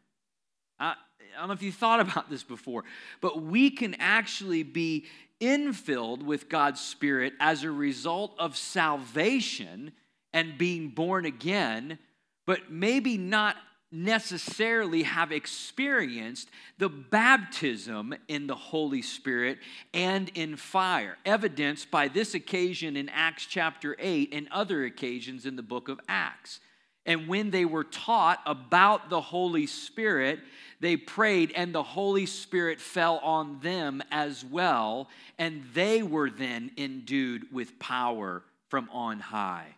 I, 0.80 0.94
I 1.36 1.40
don't 1.40 1.50
know 1.50 1.54
if 1.54 1.62
you 1.62 1.74
thought 1.74 2.00
about 2.00 2.30
this 2.30 2.42
before, 2.42 2.86
but 3.20 3.42
we 3.42 3.70
can 3.70 3.98
actually 4.00 4.64
be 4.64 5.08
infilled 5.42 6.24
with 6.24 6.48
God's 6.48 6.80
Spirit 6.80 7.34
as 7.42 7.64
a 7.64 7.70
result 7.70 8.34
of 8.40 8.56
salvation 8.56 9.92
and 10.32 10.58
being 10.58 10.88
born 10.88 11.26
again, 11.26 12.00
but 12.46 12.72
maybe 12.72 13.18
not 13.18 13.58
necessarily 13.91 15.04
have 15.04 15.32
experienced 15.32 16.50
the 16.78 16.89
baptism 16.89 18.13
in 18.28 18.47
the 18.47 18.56
Holy 18.56 19.02
Spirit 19.02 19.60
and 19.93 20.30
in 20.36 20.56
fire, 20.58 21.17
evidenced 21.26 21.89
by 21.89 22.08
this 22.08 22.34
occasion 22.34 22.97
in 22.97 23.10
Acts 23.10 23.45
chapter 23.45 23.95
8 23.97 24.30
and 24.34 24.47
other 24.52 24.84
occasions 24.84 25.45
in 25.45 25.56
the 25.56 25.63
book 25.63 25.88
of 25.88 26.00
Acts. 26.10 26.60
And 27.06 27.30
when 27.30 27.52
they 27.52 27.63
were 27.63 27.86
taught 27.86 28.41
about 28.45 29.10
the 29.10 29.21
Holy 29.21 29.65
Spirit, 29.65 30.39
they 30.82 30.97
prayed, 30.97 31.54
and 31.56 31.73
the 31.73 31.82
Holy 31.82 32.26
Spirit 32.26 32.82
fell 32.82 33.19
on 33.19 33.62
them 33.62 34.04
as 34.12 34.43
well, 34.43 35.08
and 35.39 35.63
they 35.73 36.04
were 36.04 36.30
then 36.30 36.71
endued 36.78 37.52
with 37.54 37.80
power 37.80 38.43
from 38.67 38.89
on 38.91 39.21
high. 39.21 39.76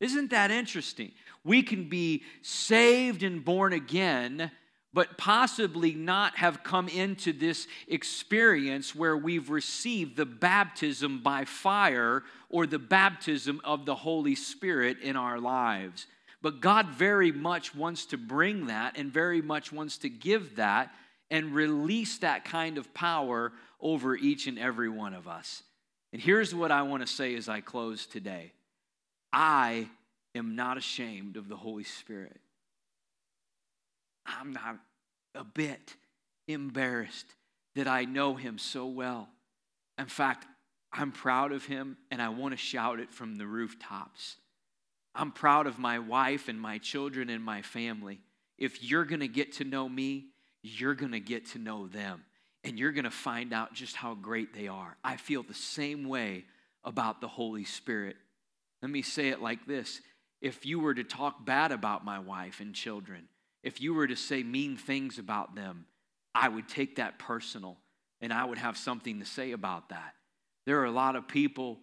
Isn't 0.00 0.30
that 0.30 0.50
interesting? 0.50 1.12
We 1.44 1.62
can 1.62 1.88
be 1.88 2.22
saved 2.42 3.22
and 3.22 3.44
born 3.44 3.72
again, 3.72 4.50
but 4.92 5.18
possibly 5.18 5.94
not 5.94 6.36
have 6.38 6.64
come 6.64 6.88
into 6.88 7.32
this 7.32 7.68
experience 7.86 8.94
where 8.94 9.16
we've 9.16 9.50
received 9.50 10.16
the 10.16 10.26
baptism 10.26 11.22
by 11.22 11.44
fire 11.44 12.24
or 12.48 12.66
the 12.66 12.78
baptism 12.78 13.60
of 13.62 13.86
the 13.86 13.94
Holy 13.94 14.34
Spirit 14.34 14.98
in 15.00 15.16
our 15.16 15.38
lives. 15.38 16.06
But 16.42 16.60
God 16.60 16.88
very 16.88 17.30
much 17.30 17.74
wants 17.74 18.06
to 18.06 18.16
bring 18.16 18.66
that 18.66 18.96
and 18.96 19.12
very 19.12 19.42
much 19.42 19.70
wants 19.72 19.98
to 19.98 20.08
give 20.08 20.56
that 20.56 20.90
and 21.30 21.54
release 21.54 22.18
that 22.18 22.44
kind 22.44 22.78
of 22.78 22.92
power 22.94 23.52
over 23.80 24.16
each 24.16 24.46
and 24.46 24.58
every 24.58 24.88
one 24.88 25.14
of 25.14 25.28
us. 25.28 25.62
And 26.12 26.20
here's 26.20 26.54
what 26.54 26.72
I 26.72 26.82
want 26.82 27.02
to 27.02 27.06
say 27.06 27.34
as 27.36 27.48
I 27.48 27.60
close 27.60 28.06
today 28.06 28.52
I 29.32 29.88
am 30.34 30.56
not 30.56 30.76
ashamed 30.76 31.36
of 31.36 31.48
the 31.48 31.56
Holy 31.56 31.84
Spirit. 31.84 32.40
I'm 34.26 34.52
not 34.52 34.78
a 35.34 35.44
bit 35.44 35.96
embarrassed 36.48 37.26
that 37.74 37.88
I 37.88 38.04
know 38.04 38.34
him 38.34 38.58
so 38.58 38.86
well. 38.86 39.28
In 39.98 40.06
fact, 40.06 40.46
I'm 40.92 41.12
proud 41.12 41.52
of 41.52 41.64
him 41.66 41.96
and 42.10 42.20
I 42.20 42.30
want 42.30 42.52
to 42.52 42.58
shout 42.58 42.98
it 43.00 43.12
from 43.12 43.36
the 43.36 43.46
rooftops. 43.46 44.36
I'm 45.14 45.32
proud 45.32 45.66
of 45.66 45.78
my 45.78 45.98
wife 45.98 46.48
and 46.48 46.60
my 46.60 46.78
children 46.78 47.30
and 47.30 47.44
my 47.44 47.62
family. 47.62 48.20
If 48.58 48.82
you're 48.82 49.04
going 49.04 49.20
to 49.20 49.28
get 49.28 49.52
to 49.54 49.64
know 49.64 49.88
me, 49.88 50.26
you're 50.62 50.94
going 50.94 51.12
to 51.12 51.20
get 51.20 51.46
to 51.50 51.58
know 51.58 51.86
them 51.86 52.24
and 52.64 52.78
you're 52.78 52.92
going 52.92 53.04
to 53.04 53.10
find 53.10 53.52
out 53.52 53.72
just 53.72 53.96
how 53.96 54.14
great 54.14 54.52
they 54.52 54.68
are. 54.68 54.96
I 55.02 55.16
feel 55.16 55.42
the 55.42 55.54
same 55.54 56.08
way 56.08 56.44
about 56.84 57.20
the 57.20 57.28
Holy 57.28 57.64
Spirit. 57.64 58.16
Let 58.82 58.90
me 58.90 59.02
say 59.02 59.28
it 59.28 59.42
like 59.42 59.66
this 59.66 60.00
if 60.40 60.64
you 60.64 60.80
were 60.80 60.94
to 60.94 61.04
talk 61.04 61.44
bad 61.44 61.70
about 61.70 62.04
my 62.04 62.18
wife 62.18 62.60
and 62.60 62.74
children, 62.74 63.28
if 63.62 63.80
you 63.80 63.92
were 63.92 64.06
to 64.06 64.16
say 64.16 64.42
mean 64.42 64.76
things 64.76 65.18
about 65.18 65.54
them, 65.54 65.86
I 66.34 66.48
would 66.48 66.68
take 66.68 66.96
that 66.96 67.18
personal 67.18 67.76
and 68.20 68.32
I 68.32 68.44
would 68.44 68.58
have 68.58 68.76
something 68.76 69.18
to 69.20 69.26
say 69.26 69.52
about 69.52 69.90
that. 69.90 70.14
There 70.66 70.80
are 70.80 70.86
a 70.86 70.90
lot 70.90 71.16
of 71.16 71.28
people 71.28 71.78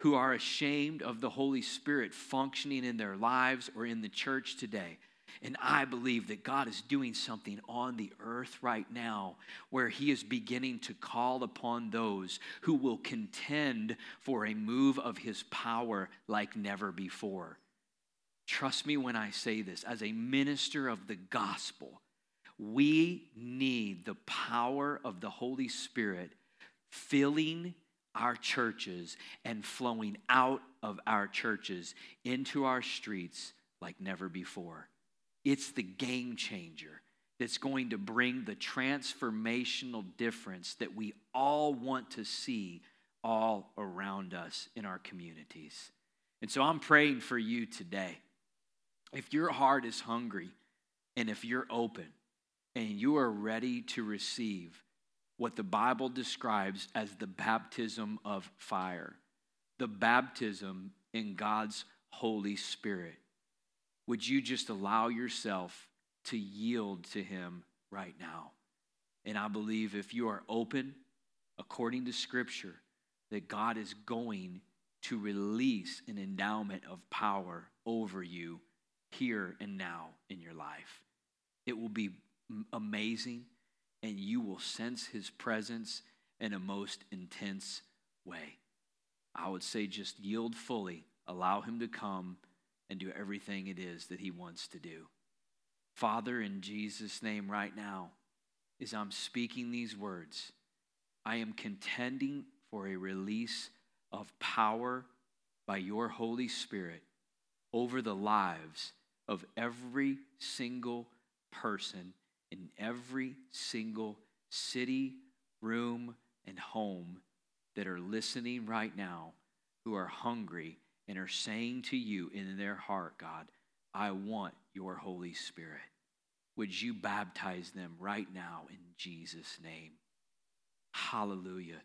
who 0.00 0.14
are 0.14 0.32
ashamed 0.32 1.00
of 1.00 1.20
the 1.20 1.30
Holy 1.30 1.62
Spirit 1.62 2.12
functioning 2.12 2.84
in 2.84 2.96
their 2.96 3.16
lives 3.16 3.70
or 3.76 3.86
in 3.86 4.02
the 4.02 4.08
church 4.08 4.56
today. 4.56 4.98
And 5.42 5.56
I 5.60 5.84
believe 5.84 6.28
that 6.28 6.44
God 6.44 6.68
is 6.68 6.82
doing 6.82 7.14
something 7.14 7.60
on 7.68 7.96
the 7.96 8.12
earth 8.20 8.58
right 8.62 8.86
now 8.92 9.36
where 9.70 9.88
He 9.88 10.10
is 10.10 10.22
beginning 10.22 10.78
to 10.80 10.94
call 10.94 11.42
upon 11.42 11.90
those 11.90 12.38
who 12.62 12.74
will 12.74 12.98
contend 12.98 13.96
for 14.20 14.46
a 14.46 14.54
move 14.54 14.98
of 14.98 15.18
His 15.18 15.42
power 15.44 16.08
like 16.28 16.56
never 16.56 16.92
before. 16.92 17.58
Trust 18.46 18.86
me 18.86 18.96
when 18.96 19.16
I 19.16 19.30
say 19.30 19.62
this, 19.62 19.82
as 19.84 20.02
a 20.02 20.12
minister 20.12 20.88
of 20.88 21.06
the 21.06 21.16
gospel, 21.16 22.00
we 22.58 23.30
need 23.34 24.04
the 24.04 24.16
power 24.26 25.00
of 25.04 25.20
the 25.20 25.30
Holy 25.30 25.68
Spirit 25.68 26.30
filling 26.90 27.74
our 28.14 28.36
churches 28.36 29.16
and 29.44 29.64
flowing 29.64 30.18
out 30.28 30.60
of 30.82 31.00
our 31.06 31.26
churches 31.26 31.94
into 32.24 32.64
our 32.64 32.82
streets 32.82 33.52
like 33.80 34.00
never 34.00 34.28
before. 34.28 34.88
It's 35.44 35.72
the 35.72 35.82
game 35.82 36.36
changer 36.36 37.00
that's 37.38 37.58
going 37.58 37.90
to 37.90 37.98
bring 37.98 38.44
the 38.44 38.54
transformational 38.54 40.04
difference 40.16 40.74
that 40.74 40.94
we 40.94 41.14
all 41.34 41.74
want 41.74 42.12
to 42.12 42.24
see 42.24 42.82
all 43.24 43.72
around 43.76 44.34
us 44.34 44.68
in 44.76 44.84
our 44.84 44.98
communities. 44.98 45.90
And 46.40 46.50
so 46.50 46.62
I'm 46.62 46.80
praying 46.80 47.20
for 47.20 47.38
you 47.38 47.66
today. 47.66 48.18
If 49.12 49.32
your 49.32 49.50
heart 49.50 49.84
is 49.84 50.00
hungry 50.00 50.50
and 51.16 51.28
if 51.28 51.44
you're 51.44 51.66
open 51.70 52.06
and 52.74 52.88
you 52.88 53.16
are 53.16 53.30
ready 53.30 53.82
to 53.82 54.04
receive 54.04 54.82
what 55.36 55.56
the 55.56 55.62
Bible 55.62 56.08
describes 56.08 56.88
as 56.94 57.14
the 57.16 57.26
baptism 57.26 58.18
of 58.24 58.50
fire, 58.56 59.14
the 59.78 59.88
baptism 59.88 60.92
in 61.12 61.34
God's 61.34 61.84
Holy 62.10 62.56
Spirit, 62.56 63.14
would 64.06 64.26
you 64.26 64.42
just 64.42 64.68
allow 64.68 65.08
yourself 65.08 65.88
to 66.24 66.38
yield 66.38 67.04
to 67.12 67.22
Him 67.22 67.64
right 67.90 68.14
now? 68.20 68.52
And 69.24 69.38
I 69.38 69.48
believe 69.48 69.94
if 69.94 70.14
you 70.14 70.28
are 70.28 70.42
open, 70.48 70.94
according 71.58 72.06
to 72.06 72.12
Scripture, 72.12 72.74
that 73.30 73.48
God 73.48 73.78
is 73.78 73.94
going 73.94 74.60
to 75.02 75.18
release 75.18 76.02
an 76.08 76.18
endowment 76.18 76.82
of 76.90 76.98
power 77.10 77.68
over 77.86 78.22
you 78.22 78.60
here 79.10 79.56
and 79.60 79.76
now 79.76 80.08
in 80.30 80.40
your 80.40 80.54
life. 80.54 81.02
It 81.66 81.78
will 81.78 81.88
be 81.88 82.10
amazing, 82.72 83.44
and 84.02 84.18
you 84.18 84.40
will 84.40 84.58
sense 84.58 85.06
His 85.06 85.30
presence 85.30 86.02
in 86.40 86.52
a 86.52 86.58
most 86.58 87.04
intense 87.12 87.82
way. 88.24 88.58
I 89.34 89.48
would 89.48 89.62
say 89.62 89.86
just 89.86 90.18
yield 90.20 90.54
fully, 90.54 91.04
allow 91.26 91.60
Him 91.60 91.80
to 91.80 91.88
come 91.88 92.36
and 92.92 93.00
do 93.00 93.10
everything 93.18 93.68
it 93.68 93.78
is 93.78 94.08
that 94.08 94.20
He 94.20 94.30
wants 94.30 94.68
to 94.68 94.78
do. 94.78 95.06
Father, 95.96 96.42
in 96.42 96.60
Jesus' 96.60 97.22
name, 97.22 97.50
right 97.50 97.74
now, 97.74 98.10
as 98.82 98.92
I'm 98.92 99.10
speaking 99.10 99.70
these 99.70 99.96
words, 99.96 100.52
I 101.24 101.36
am 101.36 101.54
contending 101.54 102.44
for 102.70 102.86
a 102.86 102.96
release 102.96 103.70
of 104.12 104.38
power 104.38 105.06
by 105.66 105.78
your 105.78 106.08
Holy 106.08 106.48
Spirit 106.48 107.02
over 107.72 108.02
the 108.02 108.14
lives 108.14 108.92
of 109.26 109.42
every 109.56 110.18
single 110.38 111.06
person 111.50 112.12
in 112.50 112.68
every 112.78 113.36
single 113.52 114.18
city, 114.50 115.14
room, 115.62 116.14
and 116.46 116.58
home 116.58 117.22
that 117.74 117.86
are 117.86 118.00
listening 118.00 118.66
right 118.66 118.94
now 118.94 119.32
who 119.86 119.94
are 119.94 120.06
hungry 120.06 120.76
and 121.12 121.20
are 121.20 121.28
saying 121.28 121.82
to 121.82 121.94
you 121.94 122.30
in 122.32 122.56
their 122.56 122.74
heart, 122.74 123.18
God, 123.18 123.44
I 123.92 124.12
want 124.12 124.54
your 124.72 124.94
Holy 124.94 125.34
Spirit. 125.34 125.82
Would 126.56 126.80
you 126.80 126.94
baptize 126.94 127.70
them 127.70 127.96
right 128.00 128.26
now 128.32 128.62
in 128.70 128.78
Jesus' 128.96 129.58
name? 129.62 129.90
Hallelujah. 130.94 131.82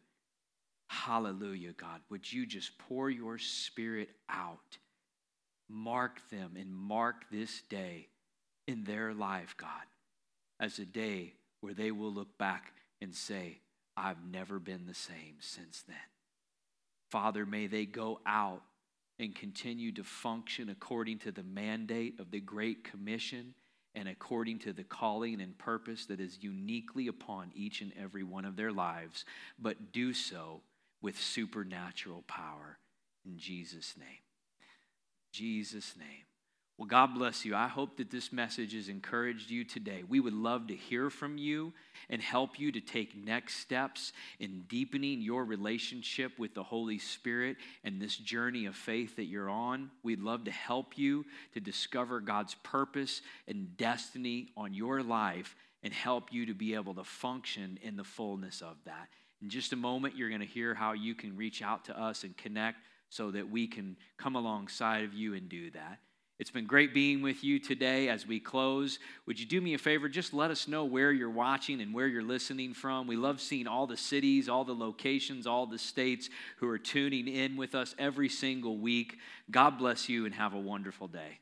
Hallelujah, 0.87 1.73
God. 1.73 1.99
Would 2.09 2.31
you 2.31 2.45
just 2.45 2.77
pour 2.77 3.09
your 3.09 3.37
spirit 3.37 4.11
out? 4.29 4.77
Mark 5.67 6.21
them 6.29 6.53
and 6.57 6.73
mark 6.73 7.25
this 7.29 7.63
day 7.69 8.07
in 8.65 8.85
their 8.85 9.13
life, 9.13 9.55
God, 9.57 9.67
as 10.57 10.79
a 10.79 10.85
day 10.85 11.33
where 11.59 11.73
they 11.73 11.91
will 11.91 12.13
look 12.13 12.37
back 12.37 12.71
and 13.01 13.13
say, 13.13 13.59
I've 13.97 14.25
never 14.31 14.57
been 14.57 14.85
the 14.87 14.95
same 14.95 15.35
since 15.41 15.83
then. 15.85 15.97
Father, 17.11 17.45
may 17.45 17.67
they 17.67 17.85
go 17.85 18.21
out 18.25 18.61
and 19.19 19.35
continue 19.35 19.91
to 19.93 20.03
function 20.03 20.69
according 20.69 21.19
to 21.19 21.31
the 21.31 21.43
mandate 21.43 22.19
of 22.19 22.31
the 22.31 22.39
Great 22.39 22.83
Commission 22.83 23.53
and 23.95 24.07
according 24.07 24.59
to 24.59 24.73
the 24.73 24.83
calling 24.83 25.41
and 25.41 25.57
purpose 25.57 26.05
that 26.05 26.19
is 26.19 26.37
uniquely 26.41 27.07
upon 27.07 27.51
each 27.55 27.81
and 27.81 27.91
every 27.99 28.23
one 28.23 28.45
of 28.45 28.55
their 28.55 28.71
lives, 28.71 29.25
but 29.57 29.91
do 29.91 30.13
so 30.13 30.61
with 31.01 31.19
supernatural 31.19 32.23
power. 32.27 32.77
In 33.25 33.37
Jesus' 33.37 33.95
name. 33.97 34.07
Jesus' 35.31 35.95
name. 35.97 36.25
Well, 36.77 36.87
God 36.87 37.15
bless 37.15 37.43
you. 37.43 37.55
I 37.55 37.67
hope 37.67 37.97
that 37.97 38.11
this 38.11 38.31
message 38.31 38.75
has 38.75 38.87
encouraged 38.87 39.49
you 39.49 39.63
today. 39.63 40.03
We 40.07 40.19
would 40.19 40.33
love 40.33 40.67
to 40.67 40.75
hear 40.75 41.09
from 41.09 41.39
you 41.39 41.73
and 42.07 42.21
help 42.21 42.59
you 42.59 42.71
to 42.71 42.79
take 42.79 43.17
next 43.17 43.55
steps 43.55 44.13
in 44.39 44.63
deepening 44.67 45.19
your 45.19 45.43
relationship 45.43 46.37
with 46.37 46.53
the 46.53 46.61
Holy 46.61 46.99
Spirit 46.99 47.57
and 47.83 47.99
this 47.99 48.15
journey 48.15 48.67
of 48.67 48.75
faith 48.75 49.15
that 49.15 49.25
you're 49.25 49.49
on. 49.49 49.89
We'd 50.03 50.19
love 50.19 50.43
to 50.43 50.51
help 50.51 50.99
you 50.99 51.25
to 51.55 51.59
discover 51.59 52.19
God's 52.19 52.53
purpose 52.61 53.23
and 53.47 53.75
destiny 53.75 54.49
on 54.55 54.75
your 54.75 55.01
life 55.01 55.55
and 55.81 55.91
help 55.91 56.31
you 56.31 56.45
to 56.45 56.53
be 56.53 56.75
able 56.75 56.93
to 56.93 57.03
function 57.03 57.79
in 57.81 57.95
the 57.95 58.03
fullness 58.03 58.61
of 58.61 58.77
that. 58.85 59.09
In 59.41 59.49
just 59.49 59.73
a 59.73 59.77
moment, 59.77 60.15
you're 60.15 60.29
going 60.29 60.41
to 60.41 60.47
hear 60.47 60.75
how 60.75 60.93
you 60.93 61.15
can 61.15 61.35
reach 61.35 61.63
out 61.63 61.85
to 61.85 61.99
us 61.99 62.23
and 62.23 62.37
connect 62.37 62.77
so 63.09 63.31
that 63.31 63.49
we 63.49 63.65
can 63.65 63.97
come 64.17 64.35
alongside 64.35 65.05
of 65.05 65.15
you 65.15 65.33
and 65.33 65.49
do 65.49 65.71
that. 65.71 65.97
It's 66.39 66.51
been 66.51 66.67
great 66.67 66.93
being 66.93 67.23
with 67.23 67.43
you 67.43 67.57
today 67.57 68.09
as 68.09 68.27
we 68.27 68.39
close. 68.39 68.99
Would 69.25 69.39
you 69.39 69.47
do 69.47 69.59
me 69.59 69.73
a 69.73 69.79
favor? 69.79 70.07
Just 70.07 70.35
let 70.35 70.51
us 70.51 70.67
know 70.67 70.85
where 70.85 71.11
you're 71.11 71.31
watching 71.31 71.81
and 71.81 71.95
where 71.95 72.05
you're 72.05 72.21
listening 72.21 72.75
from. 72.75 73.07
We 73.07 73.15
love 73.15 73.41
seeing 73.41 73.65
all 73.65 73.87
the 73.87 73.97
cities, 73.97 74.47
all 74.47 74.63
the 74.63 74.75
locations, 74.75 75.47
all 75.47 75.65
the 75.65 75.79
states 75.79 76.29
who 76.57 76.69
are 76.69 76.77
tuning 76.77 77.27
in 77.27 77.57
with 77.57 77.73
us 77.73 77.95
every 77.97 78.29
single 78.29 78.77
week. 78.77 79.17
God 79.49 79.79
bless 79.79 80.09
you 80.09 80.25
and 80.27 80.35
have 80.35 80.53
a 80.53 80.59
wonderful 80.59 81.07
day. 81.07 81.39